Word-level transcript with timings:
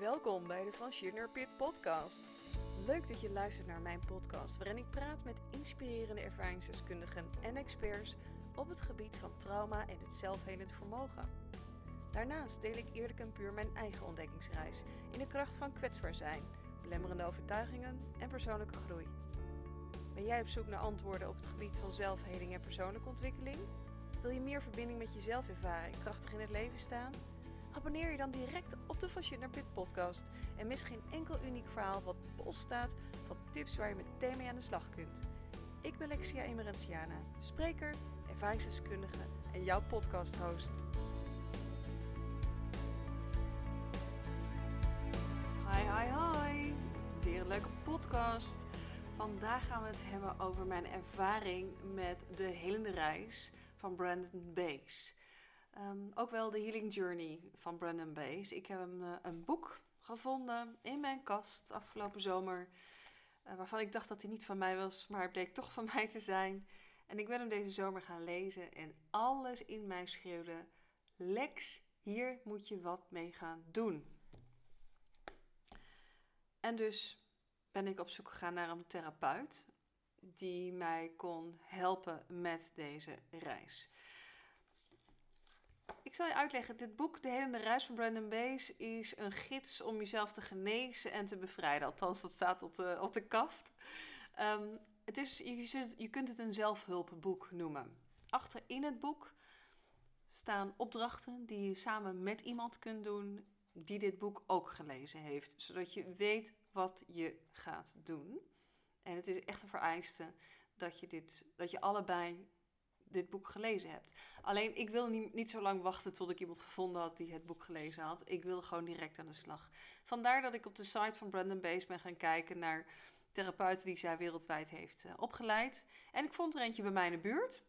Welkom 0.00 0.46
bij 0.46 0.64
de 0.64 0.72
Van 0.72 0.92
Schirner 0.92 1.28
Pit 1.30 1.48
podcast. 1.56 2.28
Leuk 2.86 3.08
dat 3.08 3.20
je 3.20 3.30
luistert 3.30 3.66
naar 3.66 3.80
mijn 3.80 4.00
podcast 4.06 4.56
waarin 4.56 4.76
ik 4.76 4.90
praat 4.90 5.24
met 5.24 5.40
inspirerende 5.50 6.20
ervaringsdeskundigen 6.20 7.24
en 7.42 7.56
experts 7.56 8.16
op 8.56 8.68
het 8.68 8.80
gebied 8.80 9.16
van 9.16 9.30
trauma 9.36 9.88
en 9.88 9.96
het 10.04 10.14
zelfhelend 10.14 10.72
vermogen. 10.72 11.28
Daarnaast 12.12 12.62
deel 12.62 12.76
ik 12.76 12.86
eerlijk 12.92 13.20
en 13.20 13.32
puur 13.32 13.52
mijn 13.52 13.76
eigen 13.76 14.06
ontdekkingsreis 14.06 14.82
in 15.10 15.18
de 15.18 15.26
kracht 15.26 15.56
van 15.56 15.72
kwetsbaar 15.72 16.14
zijn, 16.14 16.42
belemmerende 16.82 17.24
overtuigingen 17.24 18.00
en 18.18 18.28
persoonlijke 18.28 18.78
groei. 18.86 19.06
Ben 20.14 20.24
jij 20.24 20.40
op 20.40 20.48
zoek 20.48 20.66
naar 20.66 20.80
antwoorden 20.80 21.28
op 21.28 21.36
het 21.36 21.46
gebied 21.46 21.78
van 21.78 21.92
zelfheling 21.92 22.54
en 22.54 22.60
persoonlijke 22.60 23.08
ontwikkeling? 23.08 23.58
Wil 24.22 24.30
je 24.30 24.40
meer 24.40 24.62
verbinding 24.62 24.98
met 24.98 25.14
jezelf 25.14 25.48
ervaren 25.48 25.92
en 25.92 25.98
krachtig 25.98 26.32
in 26.32 26.40
het 26.40 26.50
leven 26.50 26.78
staan? 26.78 27.12
Abonneer 27.76 28.10
je 28.10 28.16
dan 28.16 28.30
direct 28.30 28.76
op 28.96 29.02
de 29.02 29.36
naar 29.38 29.48
Pit 29.48 29.72
podcast 29.74 30.30
en 30.56 30.66
mis 30.66 30.82
geen 30.82 31.02
enkel 31.10 31.38
uniek 31.46 31.68
verhaal 31.68 32.02
wat 32.02 32.16
staat 32.54 32.94
van 33.26 33.36
tips 33.50 33.76
waar 33.76 33.88
je 33.88 33.94
meteen 33.94 34.36
mee 34.36 34.48
aan 34.48 34.54
de 34.54 34.60
slag 34.60 34.88
kunt. 34.90 35.22
Ik 35.80 35.98
ben 35.98 36.08
Lexia 36.08 36.42
Emerentiana, 36.42 37.14
spreker, 37.38 37.94
ervaringsdeskundige 38.28 39.26
en 39.52 39.64
jouw 39.64 39.82
podcast-host. 39.88 40.70
Hi, 45.70 45.82
hi, 45.82 46.06
hi! 46.12 46.74
Weer 47.22 47.40
een 47.40 47.48
leuke 47.48 47.70
podcast. 47.84 48.66
Vandaag 49.16 49.66
gaan 49.66 49.82
we 49.82 49.88
het 49.88 50.02
hebben 50.02 50.40
over 50.40 50.66
mijn 50.66 50.86
ervaring 50.86 51.68
met 51.94 52.16
de 52.36 52.44
helende 52.44 52.90
reis 52.90 53.52
van 53.76 53.94
Brandon 53.94 54.52
Base. 54.54 55.12
Ehm, 55.76 56.10
ook 56.14 56.30
wel 56.30 56.50
de 56.50 56.60
Healing 56.60 56.94
Journey 56.94 57.40
van 57.56 57.78
Brandon 57.78 58.12
Base. 58.12 58.56
Ik 58.56 58.66
heb 58.66 58.80
een, 58.80 59.00
uh, 59.00 59.16
een 59.22 59.44
boek 59.44 59.80
gevonden 60.00 60.78
in 60.82 61.00
mijn 61.00 61.22
kast 61.22 61.70
afgelopen 61.70 62.20
zomer. 62.20 62.68
Uh, 63.46 63.54
waarvan 63.56 63.80
ik 63.80 63.92
dacht 63.92 64.08
dat 64.08 64.22
hij 64.22 64.30
niet 64.30 64.44
van 64.44 64.58
mij 64.58 64.76
was, 64.76 65.06
maar 65.06 65.22
het 65.22 65.32
bleek 65.32 65.54
toch 65.54 65.72
van 65.72 65.88
mij 65.94 66.08
te 66.08 66.20
zijn. 66.20 66.68
En 67.06 67.18
ik 67.18 67.28
ben 67.28 67.38
hem 67.40 67.48
deze 67.48 67.70
zomer 67.70 68.02
gaan 68.02 68.24
lezen 68.24 68.72
en 68.72 68.94
alles 69.10 69.64
in 69.64 69.86
mij 69.86 70.06
schreeuwde: 70.06 70.66
Lex, 71.16 71.82
hier 72.00 72.40
moet 72.44 72.68
je 72.68 72.80
wat 72.80 73.10
mee 73.10 73.32
gaan 73.32 73.64
doen. 73.70 74.06
En 76.60 76.76
dus 76.76 77.24
ben 77.72 77.86
ik 77.86 78.00
op 78.00 78.08
zoek 78.08 78.28
gegaan 78.28 78.54
naar 78.54 78.70
een 78.70 78.86
therapeut 78.86 79.66
die 80.20 80.72
mij 80.72 81.12
kon 81.16 81.60
helpen 81.62 82.24
met 82.28 82.70
deze 82.74 83.18
reis. 83.30 83.90
Zal 86.16 86.26
je 86.26 86.34
uitleggen, 86.34 86.76
dit 86.76 86.96
boek, 86.96 87.22
De 87.22 87.28
Helende 87.28 87.58
Reis 87.58 87.86
van 87.86 87.94
Brandon 87.94 88.28
Bees, 88.28 88.76
is 88.76 89.16
een 89.16 89.32
gids 89.32 89.80
om 89.80 89.96
jezelf 89.96 90.32
te 90.32 90.40
genezen 90.40 91.12
en 91.12 91.26
te 91.26 91.36
bevrijden. 91.36 91.88
Althans, 91.88 92.20
dat 92.20 92.32
staat 92.32 92.62
op 92.62 92.74
de, 92.74 92.98
op 93.00 93.12
de 93.12 93.26
kaft. 93.26 93.72
Um, 94.40 94.78
het 95.04 95.16
is, 95.16 95.38
je, 95.38 95.94
je 95.96 96.08
kunt 96.08 96.28
het 96.28 96.38
een 96.38 96.54
zelfhulpboek 96.54 97.50
noemen. 97.50 97.98
Achter 98.28 98.62
in 98.66 98.84
het 98.84 99.00
boek 99.00 99.34
staan 100.28 100.74
opdrachten 100.76 101.46
die 101.46 101.68
je 101.68 101.74
samen 101.74 102.22
met 102.22 102.40
iemand 102.40 102.78
kunt 102.78 103.04
doen 103.04 103.46
die 103.72 103.98
dit 103.98 104.18
boek 104.18 104.42
ook 104.46 104.70
gelezen 104.70 105.20
heeft. 105.20 105.54
Zodat 105.56 105.94
je 105.94 106.14
weet 106.14 106.52
wat 106.72 107.04
je 107.06 107.38
gaat 107.50 107.96
doen. 108.02 108.40
En 109.02 109.16
het 109.16 109.28
is 109.28 109.44
echt 109.44 109.62
een 109.62 109.68
vereiste 109.68 110.32
dat 110.76 111.00
je, 111.00 111.06
dit, 111.06 111.44
dat 111.56 111.70
je 111.70 111.80
allebei 111.80 112.48
dit 113.08 113.30
boek 113.30 113.48
gelezen 113.48 113.90
hebt. 113.90 114.12
Alleen 114.42 114.76
ik 114.76 114.90
wil 114.90 115.08
niet, 115.08 115.34
niet 115.34 115.50
zo 115.50 115.60
lang 115.60 115.82
wachten 115.82 116.12
tot 116.12 116.30
ik 116.30 116.40
iemand 116.40 116.58
gevonden 116.58 117.02
had 117.02 117.16
die 117.16 117.32
het 117.32 117.46
boek 117.46 117.64
gelezen 117.64 118.02
had. 118.02 118.22
Ik 118.24 118.44
wil 118.44 118.62
gewoon 118.62 118.84
direct 118.84 119.18
aan 119.18 119.26
de 119.26 119.32
slag. 119.32 119.70
Vandaar 120.04 120.42
dat 120.42 120.54
ik 120.54 120.66
op 120.66 120.74
de 120.74 120.84
site 120.84 121.12
van 121.12 121.30
Brandon 121.30 121.60
Base 121.60 121.86
ben 121.86 122.00
gaan 122.00 122.16
kijken 122.16 122.58
naar 122.58 122.86
therapeuten 123.32 123.86
die 123.86 123.98
zij 123.98 124.16
wereldwijd 124.16 124.70
heeft 124.70 125.04
uh, 125.04 125.12
opgeleid. 125.16 125.84
En 126.12 126.24
ik 126.24 126.32
vond 126.32 126.54
er 126.54 126.60
eentje 126.60 126.82
bij 126.82 126.90
mij 126.90 127.06
in 127.06 127.12
de 127.12 127.18
buurt. 127.18 127.64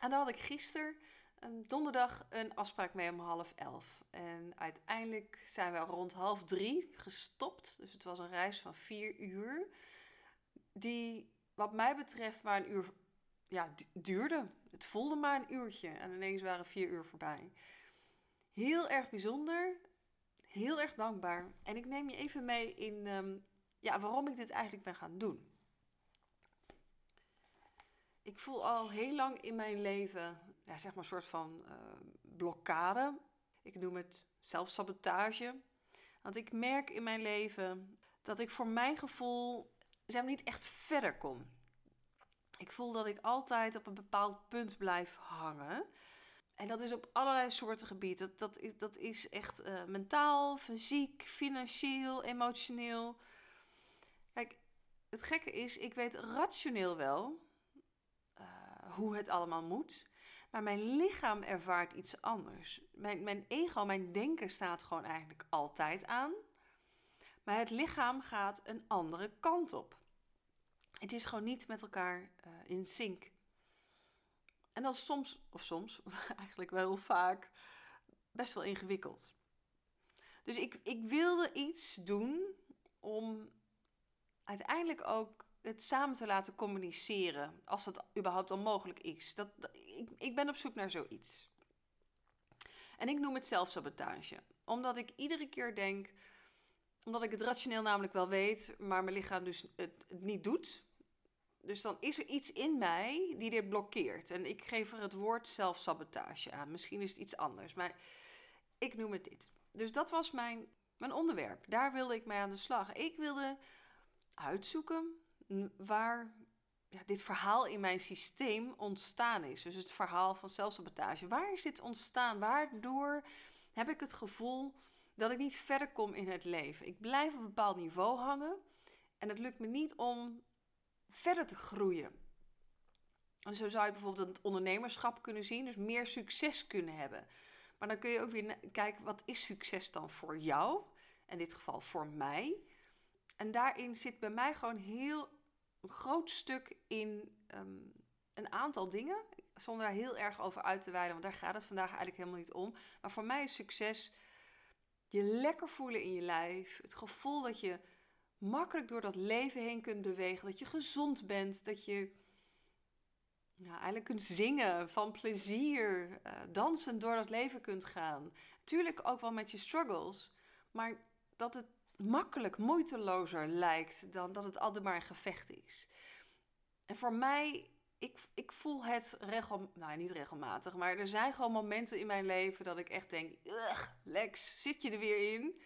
En 0.00 0.10
daar 0.10 0.18
had 0.18 0.28
ik 0.28 0.40
gisteren, 0.40 0.96
um, 1.44 1.66
donderdag, 1.66 2.26
een 2.28 2.54
afspraak 2.54 2.94
mee 2.94 3.10
om 3.10 3.20
half 3.20 3.52
elf. 3.56 4.00
En 4.10 4.52
uiteindelijk 4.56 5.42
zijn 5.46 5.72
we 5.72 5.78
rond 5.78 6.12
half 6.12 6.44
drie 6.44 6.90
gestopt. 6.92 7.76
Dus 7.80 7.92
het 7.92 8.04
was 8.04 8.18
een 8.18 8.28
reis 8.28 8.60
van 8.60 8.74
vier 8.74 9.16
uur. 9.18 9.68
Die, 10.72 11.30
wat 11.54 11.72
mij 11.72 11.96
betreft, 11.96 12.42
maar 12.42 12.56
een 12.56 12.70
uur 12.70 12.92
ja, 13.52 13.74
duurde. 13.92 14.46
Het 14.70 14.84
voelde 14.84 15.16
maar 15.16 15.40
een 15.40 15.54
uurtje 15.54 15.88
en 15.88 16.12
ineens 16.12 16.42
waren 16.42 16.66
vier 16.66 16.88
uur 16.88 17.04
voorbij. 17.04 17.52
Heel 18.52 18.88
erg 18.88 19.10
bijzonder, 19.10 19.80
heel 20.46 20.80
erg 20.80 20.94
dankbaar. 20.94 21.52
En 21.62 21.76
ik 21.76 21.86
neem 21.86 22.08
je 22.08 22.16
even 22.16 22.44
mee 22.44 22.74
in 22.74 23.06
um, 23.06 23.46
ja, 23.78 24.00
waarom 24.00 24.28
ik 24.28 24.36
dit 24.36 24.50
eigenlijk 24.50 24.84
ben 24.84 24.94
gaan 24.94 25.18
doen. 25.18 25.50
Ik 28.22 28.38
voel 28.38 28.66
al 28.66 28.90
heel 28.90 29.14
lang 29.14 29.40
in 29.40 29.54
mijn 29.54 29.80
leven, 29.80 30.38
ja, 30.64 30.76
zeg 30.76 30.94
maar, 30.94 31.04
een 31.04 31.10
soort 31.10 31.24
van 31.24 31.64
uh, 31.68 31.74
blokkade. 32.20 33.18
Ik 33.62 33.74
noem 33.74 33.96
het 33.96 34.24
zelfsabotage. 34.40 35.60
Want 36.22 36.36
ik 36.36 36.52
merk 36.52 36.90
in 36.90 37.02
mijn 37.02 37.22
leven 37.22 37.98
dat 38.22 38.38
ik 38.38 38.50
voor 38.50 38.66
mijn 38.66 38.98
gevoel 38.98 39.72
zeg 40.06 40.22
maar, 40.22 40.30
niet 40.30 40.42
echt 40.42 40.64
verder 40.64 41.18
kom. 41.18 41.46
Ik 42.62 42.72
voel 42.72 42.92
dat 42.92 43.06
ik 43.06 43.18
altijd 43.22 43.76
op 43.76 43.86
een 43.86 43.94
bepaald 43.94 44.48
punt 44.48 44.76
blijf 44.76 45.16
hangen. 45.16 45.84
En 46.54 46.68
dat 46.68 46.80
is 46.80 46.92
op 46.92 47.08
allerlei 47.12 47.50
soorten 47.50 47.86
gebieden. 47.86 48.28
Dat, 48.28 48.38
dat, 48.38 48.58
is, 48.58 48.78
dat 48.78 48.96
is 48.96 49.28
echt 49.28 49.64
uh, 49.64 49.84
mentaal, 49.84 50.56
fysiek, 50.56 51.22
financieel, 51.22 52.24
emotioneel. 52.24 53.16
Kijk, 54.32 54.56
het 55.08 55.22
gekke 55.22 55.50
is, 55.50 55.76
ik 55.78 55.94
weet 55.94 56.14
rationeel 56.14 56.96
wel 56.96 57.48
uh, 58.40 58.46
hoe 58.94 59.16
het 59.16 59.28
allemaal 59.28 59.62
moet. 59.62 60.10
Maar 60.50 60.62
mijn 60.62 60.96
lichaam 60.96 61.42
ervaart 61.42 61.92
iets 61.92 62.20
anders. 62.20 62.80
Mijn, 62.92 63.22
mijn 63.22 63.44
ego, 63.48 63.84
mijn 63.84 64.12
denken 64.12 64.50
staat 64.50 64.82
gewoon 64.82 65.04
eigenlijk 65.04 65.46
altijd 65.48 66.06
aan. 66.06 66.32
Maar 67.44 67.58
het 67.58 67.70
lichaam 67.70 68.20
gaat 68.20 68.60
een 68.64 68.84
andere 68.88 69.30
kant 69.40 69.72
op. 69.72 70.00
Het 71.02 71.12
is 71.12 71.24
gewoon 71.24 71.44
niet 71.44 71.66
met 71.66 71.82
elkaar 71.82 72.20
uh, 72.20 72.52
in 72.66 72.86
sync. 72.86 73.30
En 74.72 74.82
dat 74.82 74.94
is 74.94 75.04
soms, 75.04 75.38
of 75.50 75.62
soms, 75.62 76.02
eigenlijk 76.36 76.70
wel 76.70 76.96
vaak, 76.96 77.50
best 78.30 78.52
wel 78.52 78.64
ingewikkeld. 78.64 79.34
Dus 80.44 80.58
ik, 80.58 80.80
ik 80.82 81.02
wilde 81.02 81.52
iets 81.52 81.94
doen 81.94 82.54
om 83.00 83.50
uiteindelijk 84.44 85.08
ook 85.08 85.46
het 85.60 85.82
samen 85.82 86.16
te 86.16 86.26
laten 86.26 86.54
communiceren, 86.54 87.60
als 87.64 87.84
dat 87.84 88.04
überhaupt 88.18 88.50
al 88.50 88.58
mogelijk 88.58 89.00
is. 89.00 89.34
Dat, 89.34 89.48
ik, 89.72 90.10
ik 90.18 90.34
ben 90.34 90.48
op 90.48 90.56
zoek 90.56 90.74
naar 90.74 90.90
zoiets. 90.90 91.50
En 92.96 93.08
ik 93.08 93.18
noem 93.18 93.34
het 93.34 93.46
zelfsabotage, 93.46 94.42
omdat 94.64 94.96
ik 94.96 95.12
iedere 95.16 95.48
keer 95.48 95.74
denk, 95.74 96.12
omdat 97.04 97.22
ik 97.22 97.30
het 97.30 97.40
rationeel 97.40 97.82
namelijk 97.82 98.12
wel 98.12 98.28
weet, 98.28 98.74
maar 98.78 99.04
mijn 99.04 99.16
lichaam 99.16 99.44
dus 99.44 99.66
het 99.76 100.06
niet 100.08 100.44
doet. 100.44 100.90
Dus 101.62 101.82
dan 101.82 101.96
is 102.00 102.18
er 102.18 102.26
iets 102.26 102.52
in 102.52 102.78
mij 102.78 103.34
die 103.38 103.50
dit 103.50 103.68
blokkeert. 103.68 104.30
En 104.30 104.46
ik 104.46 104.64
geef 104.64 104.92
er 104.92 105.00
het 105.00 105.12
woord 105.12 105.48
zelfsabotage 105.48 106.52
aan. 106.52 106.70
Misschien 106.70 107.00
is 107.00 107.10
het 107.10 107.18
iets 107.18 107.36
anders, 107.36 107.74
maar 107.74 107.96
ik 108.78 108.96
noem 108.96 109.12
het 109.12 109.24
dit. 109.24 109.50
Dus 109.70 109.92
dat 109.92 110.10
was 110.10 110.30
mijn, 110.30 110.66
mijn 110.96 111.12
onderwerp. 111.12 111.64
Daar 111.68 111.92
wilde 111.92 112.14
ik 112.14 112.26
mee 112.26 112.38
aan 112.38 112.50
de 112.50 112.56
slag. 112.56 112.92
Ik 112.92 113.16
wilde 113.16 113.58
uitzoeken 114.34 115.22
waar 115.76 116.34
ja, 116.88 117.00
dit 117.06 117.22
verhaal 117.22 117.66
in 117.66 117.80
mijn 117.80 118.00
systeem 118.00 118.74
ontstaan 118.76 119.44
is. 119.44 119.62
Dus 119.62 119.74
het 119.74 119.92
verhaal 119.92 120.34
van 120.34 120.50
zelfsabotage. 120.50 121.28
Waar 121.28 121.52
is 121.52 121.62
dit 121.62 121.80
ontstaan? 121.80 122.38
Waardoor 122.38 123.24
heb 123.72 123.88
ik 123.88 124.00
het 124.00 124.12
gevoel 124.12 124.74
dat 125.14 125.30
ik 125.30 125.38
niet 125.38 125.56
verder 125.56 125.92
kom 125.92 126.14
in 126.14 126.28
het 126.28 126.44
leven? 126.44 126.86
Ik 126.86 127.00
blijf 127.00 127.32
op 127.32 127.38
een 127.38 127.46
bepaald 127.46 127.76
niveau 127.76 128.18
hangen. 128.18 128.56
En 129.18 129.28
het 129.28 129.38
lukt 129.38 129.58
me 129.58 129.66
niet 129.66 129.94
om 129.94 130.42
verder 131.12 131.46
te 131.46 131.56
groeien. 131.56 132.20
En 133.40 133.56
zo 133.56 133.68
zou 133.68 133.86
je 133.86 133.92
bijvoorbeeld 133.92 134.28
het 134.28 134.40
ondernemerschap 134.40 135.22
kunnen 135.22 135.44
zien, 135.44 135.64
dus 135.64 135.76
meer 135.76 136.06
succes 136.06 136.66
kunnen 136.66 136.96
hebben. 136.96 137.26
Maar 137.78 137.88
dan 137.88 137.98
kun 137.98 138.10
je 138.10 138.20
ook 138.20 138.32
weer 138.32 138.58
kijken, 138.72 139.04
wat 139.04 139.22
is 139.24 139.44
succes 139.44 139.90
dan 139.90 140.10
voor 140.10 140.38
jou? 140.38 140.84
In 141.28 141.38
dit 141.38 141.54
geval 141.54 141.80
voor 141.80 142.06
mij. 142.06 142.56
En 143.36 143.50
daarin 143.50 143.96
zit 143.96 144.18
bij 144.18 144.30
mij 144.30 144.54
gewoon 144.54 144.76
heel 144.76 145.28
een 145.80 145.90
groot 145.90 146.30
stuk 146.30 146.76
in 146.86 147.36
ehm, 147.46 147.78
een 148.34 148.52
aantal 148.52 148.88
dingen. 148.88 149.24
Zonder 149.54 149.86
daar 149.86 149.94
heel 149.94 150.16
erg 150.16 150.40
over 150.40 150.62
uit 150.62 150.82
te 150.82 150.90
wijden, 150.90 151.10
want 151.10 151.22
daar 151.22 151.32
gaat 151.32 151.54
het 151.54 151.64
vandaag 151.64 151.88
eigenlijk 151.88 152.16
helemaal 152.16 152.38
niet 152.38 152.52
om. 152.52 152.74
Maar 153.00 153.10
voor 153.10 153.24
mij 153.24 153.42
is 153.42 153.54
succes 153.54 154.14
je 155.06 155.22
lekker 155.22 155.68
voelen 155.68 156.02
in 156.02 156.12
je 156.12 156.20
lijf. 156.20 156.80
Het 156.82 156.94
gevoel 156.94 157.42
dat 157.42 157.60
je 157.60 157.80
makkelijk 158.42 158.88
door 158.88 159.00
dat 159.00 159.14
leven 159.14 159.62
heen 159.62 159.80
kunt 159.80 160.02
bewegen. 160.02 160.46
Dat 160.46 160.58
je 160.58 160.64
gezond 160.64 161.26
bent. 161.26 161.64
Dat 161.64 161.84
je 161.84 162.12
ja, 163.54 163.72
eigenlijk 163.72 164.04
kunt 164.04 164.22
zingen 164.22 164.90
van 164.90 165.12
plezier. 165.12 166.08
Uh, 166.08 166.32
dansend 166.48 167.00
door 167.00 167.14
dat 167.14 167.30
leven 167.30 167.60
kunt 167.60 167.84
gaan. 167.84 168.32
Tuurlijk 168.64 169.00
ook 169.08 169.20
wel 169.20 169.32
met 169.32 169.50
je 169.50 169.58
struggles. 169.58 170.32
Maar 170.70 170.96
dat 171.36 171.54
het 171.54 171.66
makkelijk, 171.96 172.58
moeitelozer 172.58 173.48
lijkt 173.48 174.12
dan 174.12 174.32
dat 174.32 174.44
het 174.44 174.58
altijd 174.58 174.84
maar 174.84 174.94
een 174.94 175.02
gevecht 175.02 175.50
is. 175.50 175.88
En 176.86 176.96
voor 176.96 177.12
mij, 177.12 177.70
ik, 177.98 178.18
ik 178.34 178.52
voel 178.52 178.84
het 178.84 179.16
regelmatig, 179.20 179.74
nou 179.74 179.96
niet 179.96 180.10
regelmatig, 180.10 180.74
maar 180.74 180.96
er 180.96 181.06
zijn 181.06 181.32
gewoon 181.32 181.52
momenten 181.52 181.98
in 181.98 182.06
mijn 182.06 182.26
leven 182.26 182.64
dat 182.64 182.78
ik 182.78 182.88
echt 182.88 183.10
denk, 183.10 183.36
Lex, 184.02 184.62
zit 184.62 184.82
je 184.82 184.90
er 184.90 184.98
weer 184.98 185.32
in? 185.32 185.62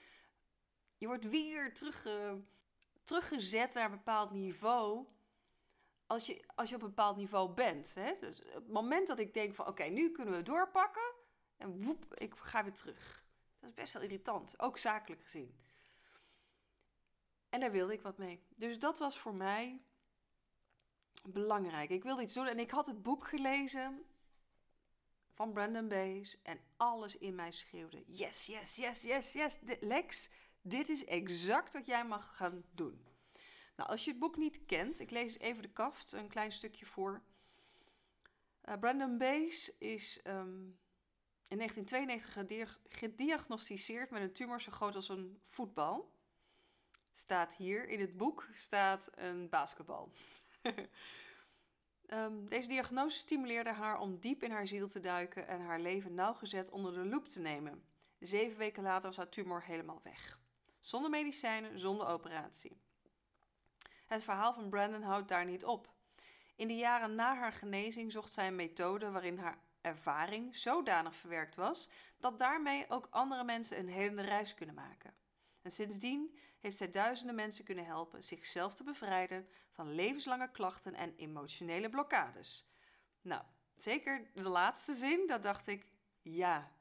Je 0.97 1.07
wordt 1.07 1.29
weer 1.29 1.75
terug, 1.75 2.07
teruggezet 3.07 3.75
naar 3.75 3.85
een 3.85 3.97
bepaald 3.97 4.31
niveau 4.31 5.07
als 6.07 6.27
je, 6.27 6.45
als 6.55 6.69
je 6.69 6.75
op 6.75 6.83
een 6.83 6.89
bepaald 6.89 7.17
niveau 7.17 7.51
bent. 7.51 7.95
Hè? 7.95 8.13
Dus 8.21 8.43
het 8.45 8.69
moment 8.69 9.07
dat 9.07 9.19
ik 9.19 9.35
denk 9.35 9.55
van 9.55 9.67
oké, 9.67 9.85
nu 9.85 10.11
kunnen 10.11 10.35
we 10.35 10.43
doorpakken. 10.43 11.13
En 11.57 11.83
woep, 11.83 12.15
ik 12.15 12.35
ga 12.37 12.63
weer 12.65 12.73
terug. 12.73 13.25
Dat 13.61 13.69
is 13.69 13.75
best 13.75 13.93
wel 13.93 14.03
irritant, 14.03 14.61
ook 14.61 14.79
zakelijk 14.79 15.23
gezien. 15.23 15.59
En 17.49 17.61
daar 17.61 17.71
wilde 17.71 17.93
ik 17.93 18.03
wat 18.03 18.19
mee. 18.19 18.43
Dus 18.57 18.79
dat 18.79 18.99
was 18.99 19.19
voor 19.19 19.35
mij 19.35 19.85
belangrijk. 21.25 21.91
Ik 21.91 22.03
wilde 22.03 22.23
iets 22.23 22.35
doen 22.35 22.47
en 22.47 22.59
ik 22.59 22.71
had 22.71 22.87
het 22.87 23.03
boek 23.03 23.29
gelezen 23.29 24.07
van 25.33 25.53
Brandon 25.53 25.89
Bays 25.89 26.43
en 26.43 26.61
alles 26.77 27.19
in 27.19 27.35
mij 27.35 27.51
schreeuwde: 27.51 28.03
Yes, 28.07 28.47
yes, 28.47 28.75
yes, 28.75 29.03
yes, 29.03 29.33
yes. 29.33 29.59
Lex, 29.81 30.31
dit 30.69 30.89
is 30.89 31.05
exact 31.05 31.73
wat 31.73 31.87
jij 31.87 32.05
mag 32.05 32.37
gaan 32.37 32.65
doen. 32.75 33.05
Nou, 33.77 33.91
als 33.91 34.05
je 34.05 34.11
het 34.11 34.19
boek 34.19 34.37
niet 34.37 34.67
kent, 34.67 35.01
ik 35.01 35.11
lees 35.11 35.39
even 35.39 35.63
de 35.63 35.73
kaft, 35.73 36.13
een 36.13 36.29
klein 36.29 36.53
stukje 36.53 36.87
voor. 36.87 37.23
Uh, 38.65 38.75
Brandon 38.81 39.19
Bays 39.19 39.79
is 39.79 40.21
um, 40.25 40.79
in 41.49 41.57
1992 41.57 42.79
gediagnosticeerd 42.89 44.11
met 44.11 44.23
een 44.23 44.33
tumor 44.33 44.61
zo 44.61 44.73
groot 44.73 44.95
als 44.95 45.09
een 45.09 45.41
voetbal. 45.45 46.15
Staat 47.13 47.55
hier 47.55 47.89
in 47.89 48.01
het 48.01 48.17
boek 48.17 48.49
staat 48.53 49.11
een 49.15 49.49
basketbal. 49.49 50.13
um, 52.07 52.49
deze 52.55 52.69
diagnose 52.69 53.19
stimuleerde 53.19 53.73
haar 53.73 53.99
om 53.99 54.19
diep 54.21 54.43
in 54.43 54.51
haar 54.51 54.67
ziel 54.67 54.89
te 54.89 55.01
duiken 55.01 55.49
en 55.49 55.61
haar 55.61 55.81
leven 55.81 56.15
nauwgezet 56.15 56.71
onder 56.71 56.93
de 56.93 57.05
loep 57.05 57.29
te 57.29 57.41
nemen. 57.41 57.85
Zeven 58.19 58.59
weken 58.59 58.83
later 58.83 59.09
was 59.09 59.17
haar 59.17 59.29
tumor 59.29 59.63
helemaal 59.63 60.01
weg. 60.03 60.45
Zonder 60.87 61.11
medicijnen, 61.11 61.81
zonder 61.81 62.07
operatie. 62.07 62.77
Het 64.07 64.23
verhaal 64.23 64.53
van 64.55 64.69
Brandon 64.69 65.03
houdt 65.03 65.29
daar 65.29 65.45
niet 65.45 65.65
op. 65.65 65.93
In 66.57 66.69
de 66.69 66.77
jaren 66.77 67.15
na 67.15 67.37
haar 67.37 67.53
genezing 67.53 68.13
zocht 68.13 68.33
zij 68.33 68.47
een 68.47 68.55
methode 68.55 69.11
waarin 69.11 69.39
haar 69.39 69.59
ervaring 69.81 70.57
zodanig 70.57 71.17
verwerkt 71.17 71.55
was 71.55 71.91
dat 72.19 72.39
daarmee 72.39 72.85
ook 72.89 73.07
andere 73.11 73.45
mensen 73.45 73.79
een 73.79 73.89
helende 73.89 74.23
reis 74.23 74.55
kunnen 74.55 74.75
maken. 74.75 75.15
En 75.63 75.71
sindsdien 75.71 76.39
heeft 76.59 76.77
zij 76.77 76.91
duizenden 76.91 77.35
mensen 77.35 77.65
kunnen 77.65 77.87
helpen 77.87 78.25
zichzelf 78.25 78.75
te 78.75 78.85
bevrijden 78.85 79.49
van 79.71 79.95
levenslange 79.95 80.51
klachten 80.51 80.95
en 80.95 81.15
emotionele 81.17 81.89
blokkades. 81.89 82.67
Nou, 83.23 83.43
zeker 83.77 84.31
de 84.35 84.49
laatste 84.49 84.95
zin, 84.95 85.27
dat 85.27 85.43
dacht 85.43 85.67
ik, 85.67 85.89
ja. 86.23 86.73